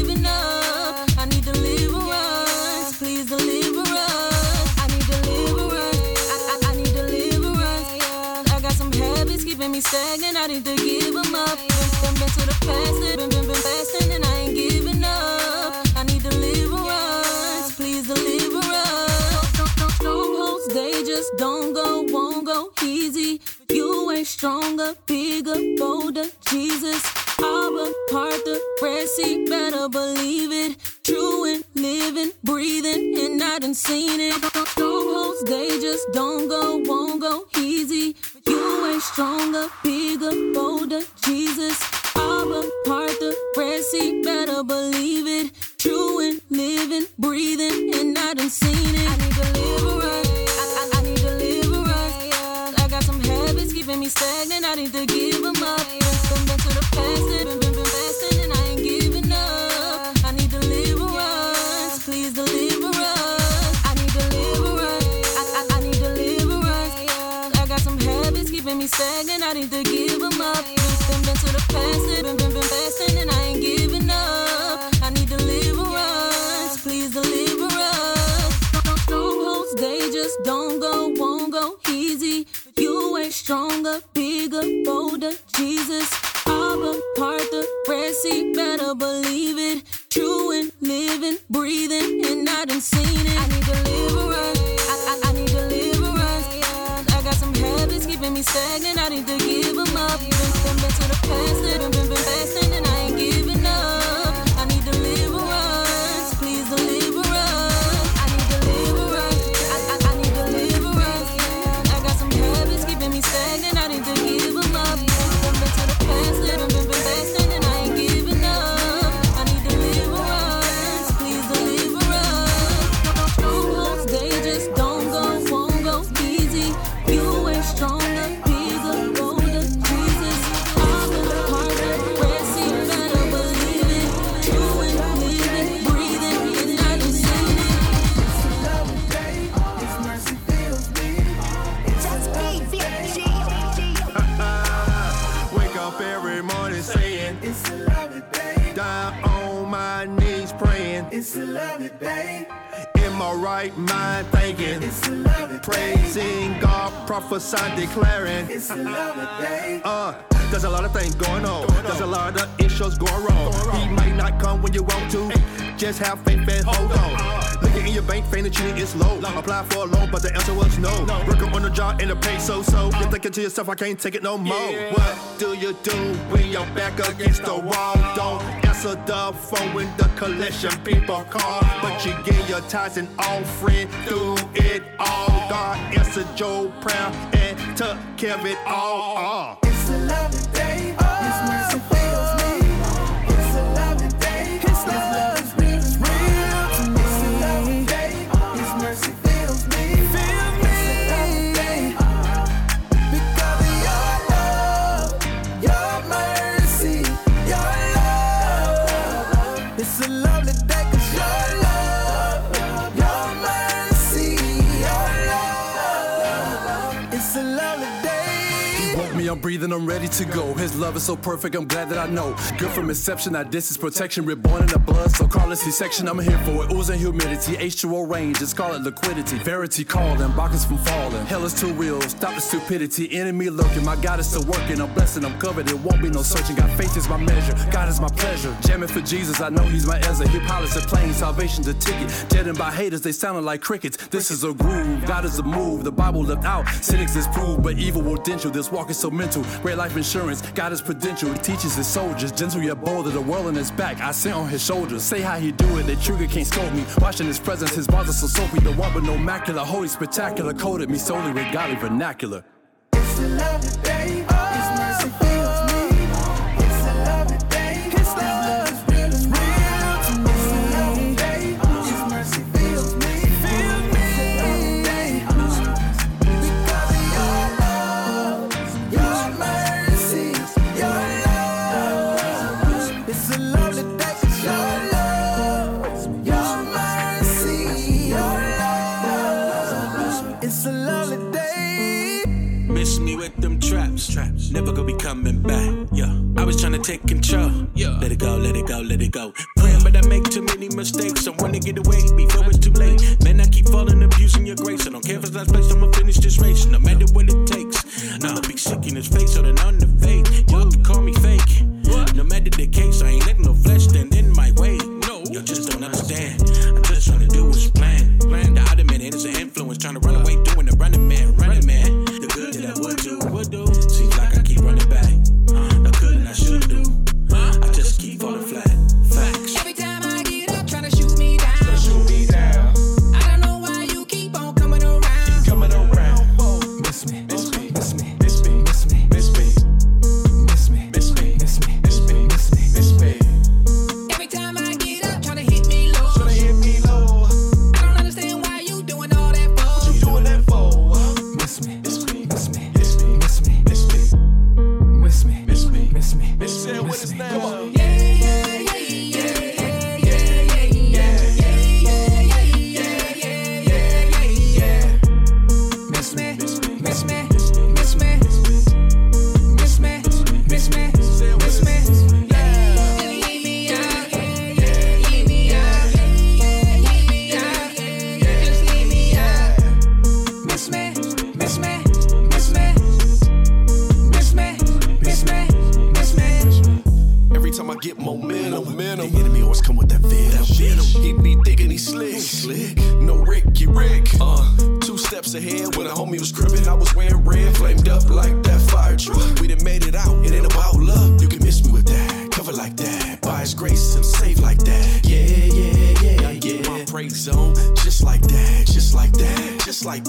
me 9.80 9.82
stagnant. 9.82 10.38
I 10.38 10.48
need 10.48 10.66
to 10.66 10.76
give 10.76 11.14
them 11.14 11.36
up. 11.36 11.58
Been, 12.02 12.14
been 12.20 12.30
to 12.38 12.44
the 12.52 12.58
past, 12.68 12.96
been, 13.00 13.30
been, 13.30 13.48
been 13.48 13.62
fasting, 13.68 14.12
and 14.12 14.26
I 14.26 14.36
ain't 14.42 14.56
giving 14.56 15.04
up. 15.04 15.88
I 15.96 16.04
need 16.04 16.24
deliverance. 16.24 17.76
Please 17.78 18.08
deliver 18.08 18.60
us. 18.60 19.96
Strongholds, 19.96 20.68
they 20.70 21.04
just 21.04 21.32
don't 21.38 21.74
go, 21.74 22.04
won't 22.10 22.46
go 22.46 22.72
easy. 22.84 23.42
You 23.70 24.12
ain't 24.12 24.28
stronger, 24.28 24.96
bigger, 25.06 25.60
bolder, 25.78 26.28
Jesus. 26.50 27.02
Abba, 27.40 27.94
part 28.12 28.44
the 28.46 28.60
Red 28.82 29.08
Sea, 29.08 29.46
better 29.46 29.88
believe 29.88 30.52
it. 30.52 30.89
True 31.10 31.46
and 31.46 31.64
living, 31.74 32.32
breathing, 32.44 33.18
and 33.18 33.42
I 33.44 33.58
done 33.60 33.74
seen 33.74 34.20
it. 34.20 34.36
Strongholds, 34.70 35.44
they 35.46 35.70
just 35.82 36.06
don't 36.14 36.48
go, 36.48 36.78
won't 36.78 37.20
go 37.20 37.46
easy. 37.58 38.16
You 38.46 38.86
ain't 38.86 39.02
stronger, 39.02 39.68
bigger, 39.84 40.32
bolder, 40.54 41.02
Jesus. 41.26 41.82
Abba, 42.16 42.62
part 42.86 43.10
the 43.20 43.36
Red 43.58 43.84
Sea, 43.84 44.22
better 44.22 44.64
believe 44.64 45.26
it. 45.28 45.52
True 45.80 46.20
and 46.20 46.40
living, 46.52 47.08
breathing, 47.18 47.94
and 47.96 48.16
I 48.18 48.36
done 48.36 48.50
seen 48.52 48.96
it. 48.96 49.10
I 49.10 49.16
need 49.18 49.34
deliverance. 49.34 50.30
I, 50.62 50.92
I, 50.94 51.00
I 51.00 51.02
need. 51.02 51.20
I 52.84 52.88
got 52.88 53.04
some 53.04 53.20
habits 53.22 53.74
keeping 53.74 54.00
me 54.00 54.10
stagnant. 54.10 54.64
I 54.64 54.76
need 54.76 54.92
to 54.94 55.06
give 55.08 55.42
them 55.42 55.64
up. 55.64 55.80
Been, 56.30 56.46
been 56.46 56.60
to 56.60 56.70
the 56.78 56.86
past, 56.94 57.24
been, 57.30 57.48
been, 57.60 57.74
been 57.74 57.86
fasting, 57.86 58.29
me 68.90 68.96
stagnant. 68.96 69.44
I 69.44 69.54
need 69.54 69.72
to 69.72 69.84
give 69.84 70.20
them 70.20 70.42
up. 70.42 70.66
Been, 70.66 71.22
been 71.24 71.36
to 71.36 71.50
the 71.58 71.64
past, 71.74 72.24
been, 72.24 72.38
been, 72.38 72.54
been 72.54 72.62
fasting, 72.62 73.18
and 73.20 73.32
I 73.32 73.42
ain't 73.48 73.62
giving 73.62 74.10
up. 74.10 74.94
I 75.04 75.10
need 75.12 75.30
deliverance. 75.30 76.82
Please 76.84 77.12
deliver 77.12 77.68
us. 77.70 78.54
Strongholds, 79.04 79.76
they 79.76 80.00
just 80.12 80.44
don't 80.44 80.80
go, 80.80 81.10
won't 81.10 81.52
go 81.52 81.78
easy. 81.90 82.48
You 82.78 83.18
ain't 83.18 83.34
stronger, 83.34 84.02
bigger, 84.14 84.64
bolder, 84.86 85.34
Jesus. 85.56 86.12
Abba, 86.46 87.02
part 87.18 87.42
the 87.52 87.68
Red 87.88 88.56
better 88.56 88.96
believe 88.96 89.58
it. 89.58 89.84
True 90.10 90.52
and 90.52 90.72
living, 90.82 91.38
breathing, 91.50 92.26
and 92.26 92.50
I 92.50 92.66
done 92.66 92.82
seen 92.82 93.26
it. 93.26 93.40
I 93.40 93.48
need. 93.48 94.09
Me 98.40 98.44
stagnant. 98.44 98.98
I 98.98 99.10
need 99.10 99.28
to 99.28 99.38
give 99.38 99.76
them 99.76 99.98
up. 99.98 100.09
Praising 155.62 156.60
God, 156.60 157.08
prophesying, 157.08 157.76
declaring. 157.76 158.50
It's 158.50 158.70
a 158.70 158.76
lovely 158.76 159.26
day. 159.46 159.82
Uh, 159.84 160.14
there's 160.52 160.64
a 160.64 160.70
lot 160.70 160.86
of 160.86 160.94
things 160.94 161.16
going 161.16 161.46
on. 161.46 161.68
There's 161.84 162.02
a 162.02 162.06
lot 162.06 162.42
of 162.42 162.60
issues 162.60 162.98
going 162.98 163.24
wrong. 163.24 163.54
He 163.76 163.90
might 163.90 164.16
not 164.16 164.40
come 164.40 164.62
when 164.62 164.74
you 164.74 164.84
want 164.84 165.12
to. 165.12 165.32
Just 165.78 166.00
have 166.00 166.22
faith 166.24 166.48
and 166.48 166.66
hold 166.66 166.92
on. 166.92 167.62
Looking 167.62 167.88
in 167.88 167.94
your 167.94 168.04
bank, 168.04 168.26
faint 168.26 168.46
and 168.48 168.56
cheating 168.56 168.78
is 168.78 168.96
low. 168.96 169.20
Apply 169.20 169.64
for 169.70 169.84
a 169.84 169.86
loan, 169.86 170.10
but 170.12 170.22
the 170.22 170.34
answer 170.34 170.54
was 170.54 170.78
no. 170.78 170.92
Working 171.28 171.54
on 171.54 171.62
the 171.62 171.70
job 171.70 172.02
and 172.02 172.10
the 172.10 172.16
pay 172.16 172.38
so 172.40 172.62
so. 172.62 172.90
You're 173.00 173.10
thinking 173.10 173.32
to 173.32 173.42
yourself, 173.42 173.70
I 173.70 173.76
can't 173.76 174.00
take 174.00 174.16
it 174.16 174.24
no 174.24 174.38
more. 174.38 174.72
What 174.92 175.36
do 175.38 175.56
you 175.56 175.74
do 175.84 175.98
when 176.32 176.48
you're 176.48 176.66
back 176.76 177.00
against 177.08 177.44
the 177.44 177.56
wall? 177.56 177.96
Don't 178.16 178.42
answer 178.66 178.96
the 179.06 179.34
phone 179.34 179.74
when 179.74 179.88
the 179.98 180.10
collection 180.16 180.72
people 180.84 181.24
call. 181.30 181.62
But 181.82 182.06
you 182.06 182.14
get 182.26 182.50
your 182.50 182.62
tithes 182.62 182.98
and 182.98 183.08
all, 183.18 183.40
offering 183.40 183.88
through 184.06 184.36
it 184.56 184.69
your 186.38 186.70
prayer 186.82 187.12
and 187.34 187.78
took 187.78 187.98
care 188.18 188.36
of 188.36 188.46
it 188.46 188.58
all. 188.66 189.58
It's 189.64 189.90
a 189.90 189.98
lovely 190.00 190.59
me, 219.70 219.76
I'm 219.76 219.86
ready 219.86 220.08
to 220.08 220.26
go. 220.26 220.54
His 220.54 220.76
love 220.76 220.96
is 220.96 221.04
so 221.04 221.16
perfect, 221.16 221.56
I'm 221.56 221.68
glad 221.68 221.90
that 221.90 221.98
I 221.98 222.08
know. 222.08 222.36
Good 222.58 222.72
from 222.72 222.90
inception, 222.90 223.36
I 223.36 223.44
distance 223.44 223.78
protection, 223.78 224.26
reborn 224.26 224.64
in 224.64 224.68
the 224.68 224.80
blood, 224.80 225.12
so 225.12 225.28
call 225.28 225.52
it 225.52 225.58
C-section, 225.58 226.08
I'm 226.08 226.20
here 226.20 226.38
for 226.40 226.66
it. 226.66 226.74
Oozing 226.74 227.00
humidity, 227.00 227.54
H2O 227.54 228.10
range, 228.10 228.40
just 228.40 228.56
call 228.56 228.74
it 228.74 228.82
liquidity. 228.82 229.38
Verity 229.40 229.84
calling, 229.84 230.30
blockers 230.32 230.68
from 230.68 230.78
falling. 230.80 231.26
Hell 231.26 231.46
is 231.46 231.54
too 231.54 231.74
real, 231.74 232.02
stop 232.02 232.36
the 232.36 232.42
stupidity. 232.42 233.16
Enemy 233.18 233.50
lurking, 233.50 233.86
my 233.86 233.96
God 233.96 234.20
is 234.20 234.28
still 234.28 234.44
working. 234.46 234.82
I'm 234.82 234.94
blessed 234.94 235.18
and 235.18 235.26
I'm 235.26 235.40
covered, 235.40 235.70
it 235.70 235.80
won't 235.80 236.02
be 236.02 236.10
no 236.10 236.22
searching. 236.22 236.56
God 236.56 236.72
faith 236.78 236.96
is 236.98 237.08
my 237.08 237.18
measure, 237.18 237.54
God 237.72 237.90
is 237.90 238.00
my 238.00 238.10
pleasure. 238.10 238.56
Jamming 238.62 238.90
for 238.90 239.02
Jesus, 239.02 239.42
I 239.42 239.50
know 239.50 239.64
He's 239.64 239.86
my 239.86 240.00
Ezra. 240.00 240.28
Hip 240.28 240.44
pilots 240.44 240.78
are 240.78 240.82
plane, 240.82 241.14
salvation's 241.14 241.68
a 241.68 241.74
ticket. 241.76 242.10
Deadened 242.30 242.58
by 242.58 242.72
haters, 242.72 243.02
they 243.02 243.12
sounding 243.12 243.46
like 243.46 243.62
crickets. 243.62 243.98
This 244.08 244.32
is 244.32 244.44
a 244.44 244.54
groove, 244.54 245.06
God 245.06 245.26
is 245.26 245.40
a 245.40 245.44
move. 245.44 245.84
The 245.84 245.92
Bible 245.92 246.24
left 246.24 246.46
out, 246.46 246.68
cynics 246.82 247.16
is 247.16 247.28
proved, 247.28 247.64
but 247.64 247.78
evil 247.78 248.02
will 248.02 248.18
dent 248.18 248.44
you. 248.44 248.50
This 248.50 248.72
walk 248.72 248.90
is 248.90 248.98
so 248.98 249.10
mental. 249.10 249.44
Great 249.62 249.78
life 249.78 249.98
insurance, 249.98 250.42
God 250.54 250.72
is 250.72 250.82
prudential. 250.82 251.32
He 251.34 251.40
teaches 251.40 251.76
his 251.76 251.88
soldiers, 251.88 252.32
gentle 252.32 252.62
yet 252.62 252.82
bold, 252.82 253.08
of 253.08 253.14
the 253.14 253.22
world 253.22 253.48
on 253.48 253.56
his 253.56 253.72
back. 253.72 254.00
I 254.00 254.12
sit 254.12 254.32
on 254.34 254.48
his 254.48 254.64
shoulders. 254.64 255.04
Say 255.04 255.20
how 255.22 255.38
he 255.38 255.52
do 255.52 255.78
it, 255.78 255.84
the 255.84 255.96
trigger 255.98 256.28
can't 256.28 256.48
scold 256.48 256.74
me. 256.74 256.86
Watching 257.00 257.28
his 257.28 257.40
presence, 257.40 257.76
his 257.76 257.88
bars 257.88 258.10
are 258.10 258.14
so 258.14 258.28
soapy. 258.28 258.60
The 258.60 258.72
one 258.74 258.94
with 258.94 259.04
no 259.04 259.16
macular, 259.16 259.66
holy, 259.66 259.90
spectacular, 259.90 260.54
coded 260.54 260.90
me 260.90 260.98
solely 260.98 261.34
with 261.34 261.52
godly 261.52 261.76
vernacular. 261.76 262.46
It's 262.94 263.20
a 263.20 263.28
lovely 263.30 263.89
take 296.90 297.06
control. 297.06 297.52
Yeah. 297.76 298.00
Let 298.02 298.12
it 298.12 298.18
go, 298.18 298.36
let 298.38 298.56
it 298.56 298.66
go, 298.66 298.80
let 298.80 299.00
it 299.00 299.12
go. 299.12 299.32
Praying, 299.58 299.84
but 299.84 299.96
I 299.96 300.02
make 300.10 300.24
too 300.24 300.42
many 300.42 300.70
mistakes. 300.70 301.28
I 301.28 301.32
wanna 301.38 301.60
get 301.60 301.78
away 301.78 302.02
before 302.18 302.50
it's 302.50 302.58
too 302.58 302.72
late. 302.72 303.00
Man, 303.24 303.40
I 303.40 303.46
keep 303.46 303.68
falling, 303.70 304.02
abusing 304.02 304.48
your 304.48 304.56
grace. 304.56 304.88
I 304.88 304.90
don't 304.90 305.06
care 305.06 305.18
if 305.18 305.24
it's 305.24 305.36
last 305.36 305.54
place, 305.54 305.72
I'ma 305.72 305.92
finish 305.92 306.18
this 306.18 306.40
race. 306.40 306.66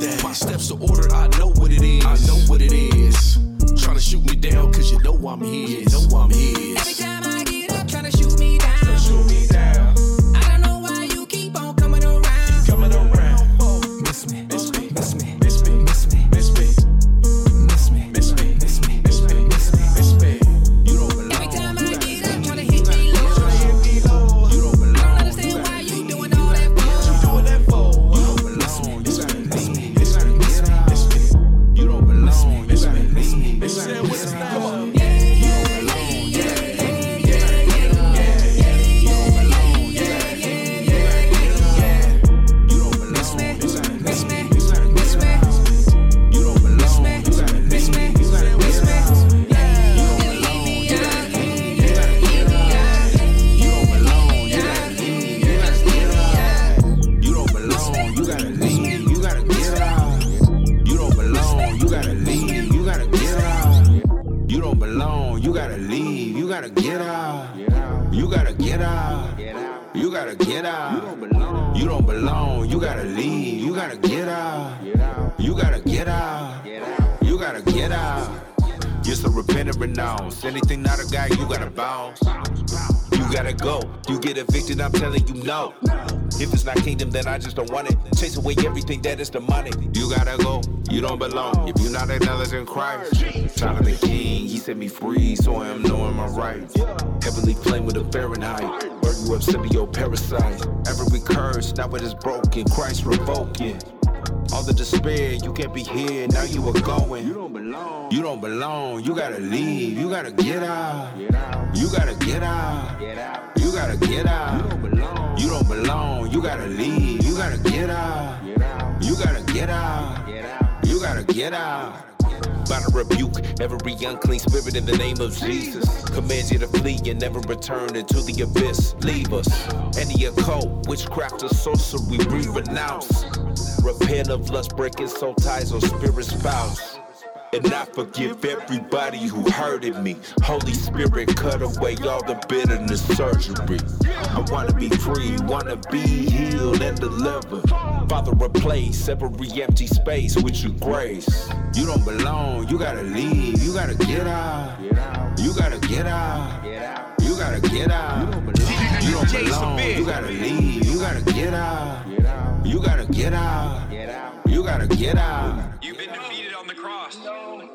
That, 0.01 0.07
just 0.07 0.25
like 0.25 0.25
that. 0.25 0.25
My 0.25 0.33
steps 0.33 0.71
are 0.71 0.81
ordered. 0.81 1.13
I 1.13 1.27
know 1.39 1.49
what 1.49 1.71
it 1.73 1.83
is. 1.83 2.05
I 2.05 2.17
know 2.27 2.39
what 2.49 2.63
it 2.63 2.73
is. 2.73 3.39
Trying 3.83 3.97
to 3.97 4.03
shoot 4.03 4.25
me 4.25 4.37
down, 4.37 4.73
cause 4.73 4.91
you 4.93 4.99
know 5.01 5.15
I'm 5.29 5.41
his. 5.41 5.93
Know 5.93 6.19
I'm 6.19 6.31
his. 6.31 6.77
Every 6.77 6.95
time 6.95 7.25
I 7.25 7.40
kingdom, 86.91 87.11
then 87.13 87.29
I 87.29 87.39
just 87.39 87.55
don't 87.55 87.71
want 87.71 87.89
it. 87.89 87.97
Chase 88.17 88.37
away 88.37 88.57
everything 88.67 89.01
that 89.03 89.21
is 89.21 89.31
demonic. 89.31 89.75
You 89.95 90.11
gotta 90.11 90.37
go. 90.43 90.61
You 90.91 91.01
don't 91.01 91.21
belong. 91.21 91.69
If 91.69 91.81
you're 91.81 91.93
not 91.93 92.11
acknowledging 92.11 92.67
Christ, 92.67 93.15
child 93.57 93.79
of 93.79 93.85
the 93.85 93.97
King, 94.05 94.49
He 94.49 94.57
set 94.59 94.77
me 94.77 94.89
free, 94.89 95.37
so 95.37 95.55
I 95.55 95.69
am 95.69 95.83
knowing 95.83 96.17
my 96.17 96.27
rights. 96.27 96.75
Heavenly 97.23 97.55
flame 97.55 97.85
with 97.85 97.97
a 97.97 98.05
Fahrenheit. 98.11 98.81
Burn 99.03 99.15
you 99.25 99.35
up, 99.37 99.43
symbiote 99.43 99.93
parasite. 99.93 100.67
Every 100.89 101.21
curse, 101.21 101.73
now 101.77 101.89
it 101.91 102.03
is 102.03 102.15
broken. 102.15 102.65
Christ 102.65 103.05
revoking. 103.05 103.81
All 104.53 104.65
the 104.65 104.75
despair, 104.75 105.35
you 105.35 105.53
can't 105.53 105.73
be 105.73 105.85
here, 105.85 106.27
now 106.27 106.43
you 106.43 106.69
are 106.69 106.81
going. 106.81 107.25
You 107.25 107.35
don't 107.35 107.53
belong. 107.53 108.11
You 108.11 108.21
don't 108.21 108.41
belong. 108.41 109.05
You 109.05 109.15
gotta 109.15 109.39
leave. 109.39 109.97
You 109.97 110.11
gotta 110.11 110.33
get 110.33 110.65
out. 110.65 111.17
You 111.17 111.29
gotta 111.89 112.17
get 112.27 112.43
out. 112.43 113.01
You 113.57 113.71
gotta 113.71 113.97
get 113.97 114.27
out. 114.27 114.65
You 114.65 114.71
don't 114.71 114.83
belong. 114.91 115.20
You 116.41 116.47
gotta 116.47 116.67
leave. 116.69 117.23
You 117.23 117.37
gotta 117.37 117.59
get 117.59 117.91
out. 117.91 118.43
You 118.43 119.15
gotta 119.15 119.43
get 119.53 119.69
out. 119.69 120.27
You 120.87 120.99
gotta 120.99 121.23
get 121.23 121.53
out. 121.53 122.03
By 122.67 122.81
to 122.81 122.91
rebuke 122.95 123.61
every 123.61 123.93
unclean 124.07 124.41
spirit 124.41 124.75
in 124.75 124.87
the 124.87 124.97
name 124.97 125.21
of 125.21 125.37
Jesus. 125.37 126.03
Command 126.09 126.51
you 126.51 126.59
to 126.61 126.67
flee 126.67 126.99
and 127.05 127.21
never 127.21 127.41
return 127.41 127.95
into 127.95 128.23
the 128.23 128.41
abyss. 128.41 128.95
Leave 129.03 129.35
us. 129.35 129.69
Any 129.99 130.25
occult, 130.25 130.89
witchcraft, 130.89 131.43
or 131.43 131.51
sorcery, 131.51 132.17
we 132.17 132.49
renounce. 132.49 133.23
Repent 133.83 134.31
of 134.31 134.49
lust, 134.49 134.75
breaking 134.75 135.09
soul 135.09 135.35
ties 135.35 135.75
or 135.75 135.83
spirit 135.83 136.25
spouse. 136.25 137.00
And 137.53 137.67
I 137.75 137.85
forgive 137.85 138.45
everybody 138.45 139.27
who 139.27 139.51
hurted 139.51 140.01
me. 140.05 140.17
Holy 140.43 140.73
Spirit, 140.73 141.35
cut 141.35 141.63
away 141.63 141.97
all 142.07 142.23
the 142.25 142.41
bitterness 142.49 143.05
surgery. 143.17 143.81
I 144.07 144.45
wanna 144.53 144.73
be 144.73 144.89
free, 144.89 145.37
wanna 145.43 145.77
be 145.91 145.99
healed 145.99 146.81
and 146.81 146.99
delivered. 147.01 147.69
Father, 148.09 148.33
replace 148.33 149.09
every 149.09 149.63
empty 149.63 149.89
space 149.89 150.37
with 150.37 150.63
your 150.63 150.73
grace. 150.75 151.51
You 151.75 151.87
don't 151.87 152.05
belong, 152.05 152.69
you 152.69 152.79
gotta 152.79 153.03
leave, 153.03 153.61
you 153.61 153.75
gotta 153.75 153.97
get 153.97 154.29
out. 154.29 154.81
You 155.37 155.53
gotta 155.53 155.79
get 155.89 156.07
out. 156.07 156.65
You 157.21 157.37
gotta 157.37 157.61
get 157.69 157.91
out. 157.91 158.33
You 159.03 159.13
don't 159.13 159.33
belong, 159.33 159.79
you 159.81 160.07
gotta 160.07 160.29
leave, 160.29 160.87
you 160.87 161.01
gotta 161.01 161.33
get 161.33 161.53
out. 161.53 162.07
You 162.65 162.81
gotta 162.81 163.07
get 163.07 163.33
out. 163.33 163.91
You 164.47 164.63
gotta 164.63 164.87
get 164.87 165.17
out. 165.17 165.83
You've 165.83 165.99
been 165.99 166.11
the 166.11 166.30
cross. 166.91 167.17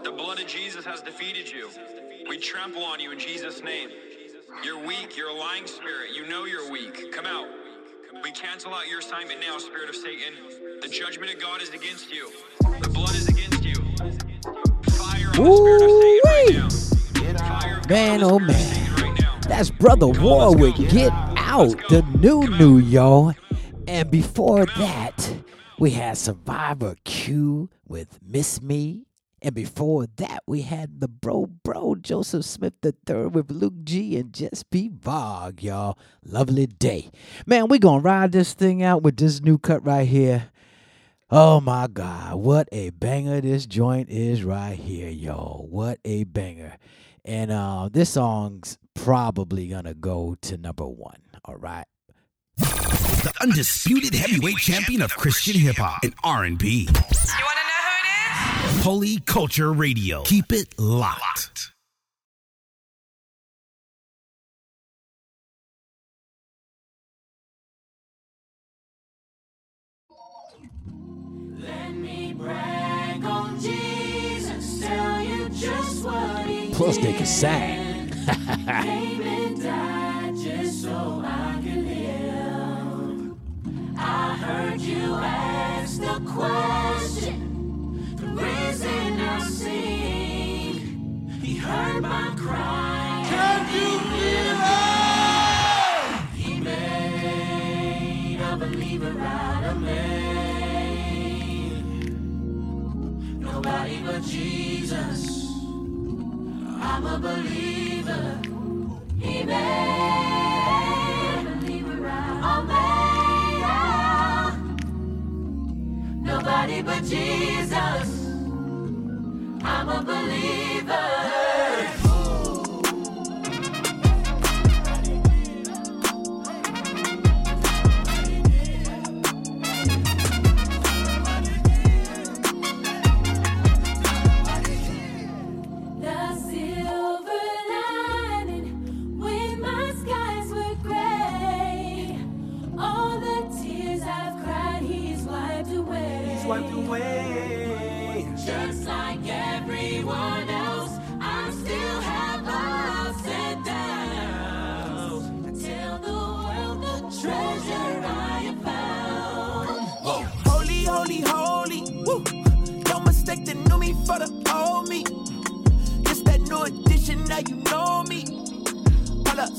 The 0.03 0.11
blood 0.11 0.41
of 0.41 0.47
Jesus 0.47 0.83
has 0.85 1.01
defeated 1.01 1.49
you. 1.49 1.69
We 2.27 2.37
trample 2.37 2.83
on 2.83 2.99
you 2.99 3.11
in 3.11 3.19
Jesus' 3.19 3.63
name. 3.63 3.89
You're 4.61 4.85
weak. 4.85 5.15
You're 5.15 5.29
a 5.29 5.33
lying 5.33 5.67
spirit. 5.67 6.11
You 6.13 6.27
know 6.27 6.43
you're 6.43 6.69
weak. 6.69 7.13
Come 7.13 7.25
out. 7.25 7.47
We 8.23 8.31
cancel 8.31 8.73
out 8.73 8.89
your 8.89 8.99
assignment 8.99 9.39
now, 9.39 9.57
spirit 9.57 9.89
of 9.89 9.95
Satan. 9.95 10.33
The 10.81 10.89
judgment 10.89 11.33
of 11.33 11.39
God 11.39 11.61
is 11.61 11.69
against 11.69 12.13
you. 12.13 12.29
The 12.81 12.89
blood 12.89 13.15
is 13.15 13.29
against 13.29 13.63
you. 13.63 13.75
Fire 14.91 15.27
on 15.27 15.45
the 15.45 15.57
spirit 15.57 16.57
of 16.65 16.71
Satan 16.71 17.35
right 17.35 17.37
now. 17.39 17.81
Man, 17.87 18.23
oh 18.23 18.39
man. 18.39 19.15
That's 19.47 19.69
Brother 19.69 20.07
Warwick. 20.07 20.75
Get 20.75 21.13
out. 21.37 21.77
The 21.87 22.01
new 22.19 22.47
new, 22.57 22.79
yo. 22.79 23.31
And 23.87 24.11
before 24.11 24.65
that, 24.65 25.33
we 25.77 25.91
had 25.91 26.17
Survivor 26.17 26.95
Q 27.05 27.69
with 27.87 28.19
Miss 28.25 28.61
Me. 28.61 29.04
And 29.45 29.53
before 29.53 30.07
that, 30.15 30.41
we 30.47 30.63
had 30.63 31.01
the 31.01 31.07
bro 31.07 31.45
bro 31.45 31.93
Joseph 31.93 32.45
Smith 32.45 32.73
III 32.83 33.27
with 33.27 33.51
Luke 33.51 33.75
G 33.83 34.17
and 34.17 34.33
Just 34.33 34.71
Be 34.71 34.89
Vogue, 34.91 35.61
y'all. 35.61 35.99
Lovely 36.25 36.65
day. 36.65 37.11
Man, 37.45 37.67
we 37.67 37.77
gonna 37.77 38.01
ride 38.01 38.31
this 38.31 38.55
thing 38.55 38.81
out 38.81 39.03
with 39.03 39.17
this 39.17 39.41
new 39.41 39.59
cut 39.59 39.85
right 39.85 40.07
here. 40.07 40.49
Oh 41.29 41.61
my 41.61 41.85
God, 41.85 42.37
what 42.37 42.67
a 42.71 42.89
banger 42.89 43.39
this 43.39 43.67
joint 43.67 44.09
is 44.09 44.43
right 44.43 44.79
here, 44.79 45.11
yo. 45.11 45.67
What 45.69 45.99
a 46.03 46.23
banger. 46.23 46.77
And 47.23 47.51
uh, 47.51 47.89
this 47.91 48.09
song's 48.09 48.79
probably 48.95 49.67
gonna 49.67 49.93
go 49.93 50.35
to 50.41 50.57
number 50.57 50.87
one, 50.87 51.21
all 51.45 51.57
right? 51.57 51.85
The 52.57 53.31
undisputed 53.41 54.15
heavyweight 54.15 54.57
champion 54.57 55.03
of 55.03 55.15
Christian 55.15 55.53
hip 55.59 55.75
hop 55.75 55.99
and 56.03 56.15
R&B. 56.23 56.79
You 56.79 56.85
want 56.87 56.97
to 56.97 57.11
know 57.11 57.13
who 57.13 57.51
it 57.51 57.61
is? 57.61 57.74
Holy 58.85 59.17
Culture 59.21 59.73
Radio. 59.73 60.21
Keep 60.25 60.51
it 60.51 60.77
locked. 60.77 61.73
Let 71.59 71.95
me 71.95 72.33
brag 72.37 73.25
on 73.25 73.59
Jesus, 73.59 74.81
tell 74.81 75.19
you 75.19 75.49
just 75.49 76.05
what 76.05 76.45
he 76.45 76.69
Plus, 76.71 76.97
they 76.99 77.13
can 77.13 77.25
sing. 77.25 78.11
came 78.11 79.21
and 79.23 79.63
died 79.63 80.35
just 80.37 80.83
so 80.83 81.23
I 81.25 81.59
can 81.63 81.87
live. 81.87 83.35
I 83.97 84.35
heard 84.35 84.79
you 84.79 85.15
ask 85.15 85.99
the 85.99 86.21
question, 86.31 87.44
the 88.35 88.43
reason 88.43 89.19
I 89.19 89.39
sing. 89.47 91.39
He 91.41 91.55
heard 91.55 92.01
my 92.01 92.33
cry. 92.37 93.23
Can 93.29 93.73
you 93.73 93.99
it? 94.13 94.55
He 96.33 96.59
made 96.59 98.39
a 98.41 98.55
believer 98.57 99.19
out 99.19 99.63
of 99.63 99.81
me. 99.81 100.01
Nobody 103.39 104.01
but 104.05 104.23
Jesus. 104.23 105.49
I'm 106.81 107.05
a 107.05 107.17
believer. 107.19 108.39
He 109.19 109.43
made 109.43 110.75
a 111.37 111.43
believer 111.59 112.07
out 112.07 112.59
of 112.59 112.67
me. 112.67 112.85
Nobody 116.31 116.81
but 116.81 117.03
Jesus. 117.03 118.24
I'm 119.67 119.89
a 119.89 120.03
believer. 120.03 121.44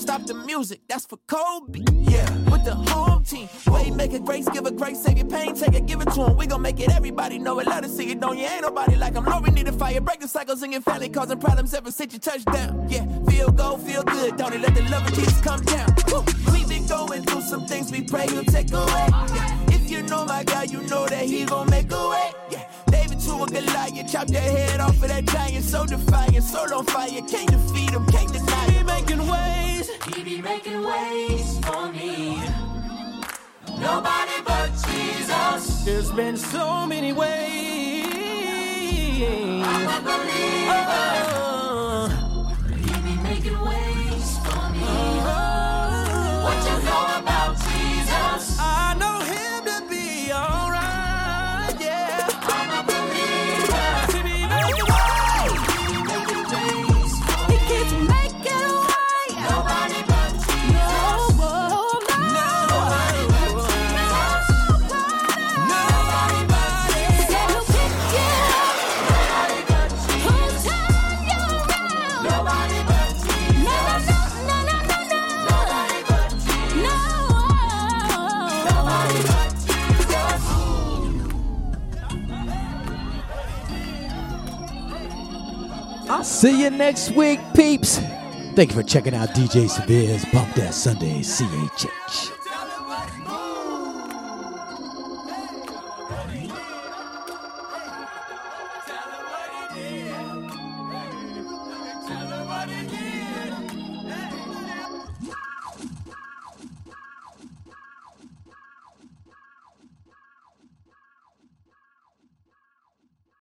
stop 0.06 0.24
the 0.24 0.34
music, 0.34 0.80
that's 0.88 1.04
for 1.04 1.18
Kobe. 1.26 1.80
Yeah, 2.02 2.30
with 2.50 2.64
the 2.64 2.76
home 2.76 3.24
team. 3.24 3.48
Way 3.66 3.90
make 3.90 4.12
it 4.12 4.24
grace, 4.24 4.48
give 4.48 4.64
a 4.64 4.70
grace, 4.70 5.02
save 5.02 5.18
your 5.18 5.26
pain, 5.26 5.52
take 5.56 5.74
it, 5.74 5.86
give 5.86 6.00
it 6.00 6.12
to 6.12 6.26
him. 6.26 6.36
We 6.36 6.46
gon' 6.46 6.62
make 6.62 6.78
it 6.78 6.90
everybody 6.90 7.40
know 7.40 7.58
it, 7.58 7.66
let 7.66 7.84
us 7.84 7.96
see 7.96 8.12
it, 8.12 8.20
don't 8.20 8.38
you? 8.38 8.44
Ain't 8.44 8.62
nobody 8.62 8.94
like 8.94 9.14
him. 9.14 9.24
Lord, 9.24 9.42
we 9.42 9.50
need 9.50 9.66
a 9.66 9.72
fire, 9.72 10.00
break 10.00 10.20
the 10.20 10.28
cycles 10.28 10.62
in 10.62 10.70
your 10.70 10.80
family, 10.80 11.08
causing 11.08 11.40
problems 11.40 11.74
ever 11.74 11.90
since 11.90 12.12
you 12.12 12.20
touchdown. 12.20 12.86
Yeah, 12.88 13.04
feel 13.28 13.50
go, 13.50 13.78
feel 13.78 14.04
good, 14.04 14.36
don't 14.36 14.52
it? 14.52 14.60
Let 14.60 14.76
the 14.76 14.82
love 14.82 15.08
of 15.08 15.14
Jesus 15.14 15.40
come 15.40 15.60
down. 15.62 15.88
We've 16.52 16.68
been 16.68 16.86
going 16.86 17.24
through 17.24 17.42
some 17.42 17.66
things 17.66 17.90
we 17.90 18.02
pray 18.02 18.28
he'll 18.28 18.44
take 18.44 18.70
away. 18.72 19.08
Yeah. 19.34 19.58
If 19.70 19.90
you 19.90 20.02
know 20.02 20.24
my 20.24 20.44
God, 20.44 20.70
you 20.70 20.82
know 20.82 21.06
that 21.06 21.24
he 21.24 21.44
gon' 21.46 21.68
make 21.68 21.90
a 21.90 22.08
way. 22.10 22.30
Yeah. 22.50 22.70
David 22.86 23.18
to 23.20 23.42
a 23.42 23.46
Goliath, 23.46 24.12
chop 24.12 24.28
their 24.28 24.50
head 24.56 24.78
off 24.78 25.02
of 25.02 25.08
that 25.08 25.24
giant, 25.24 25.64
so 25.64 25.84
defiant, 25.84 26.44
so 26.44 26.60
on 26.76 26.84
fire. 26.86 27.22
Can't 27.28 27.50
defeat 27.50 27.90
him, 27.90 28.06
can't 28.06 28.32
deny. 28.32 28.66
It. 28.66 28.76
We 28.76 28.82
making 28.84 29.26
ways 29.26 29.95
he 30.14 30.22
be 30.22 30.40
making 30.40 30.82
ways 30.84 31.58
for 31.66 31.90
me. 31.92 32.40
Nobody 33.78 34.38
but 34.44 34.70
Jesus. 34.86 35.84
There's 35.84 36.12
been 36.12 36.36
so 36.36 36.86
many 36.86 37.12
ways. 37.12 38.06
I'm 39.66 39.88
a 39.88 40.00
believer. 40.00 40.86
Oh. 40.88 41.35
See 86.46 86.62
you 86.62 86.70
next 86.70 87.10
week, 87.10 87.40
peeps. 87.56 87.98
Thank 88.54 88.70
you 88.70 88.76
for 88.76 88.84
checking 88.84 89.16
out 89.16 89.30
DJ 89.30 89.68
Severe's 89.68 90.24
Bump 90.26 90.54
That 90.54 90.74
Sunday 90.74 91.18
CHH. 91.18 92.35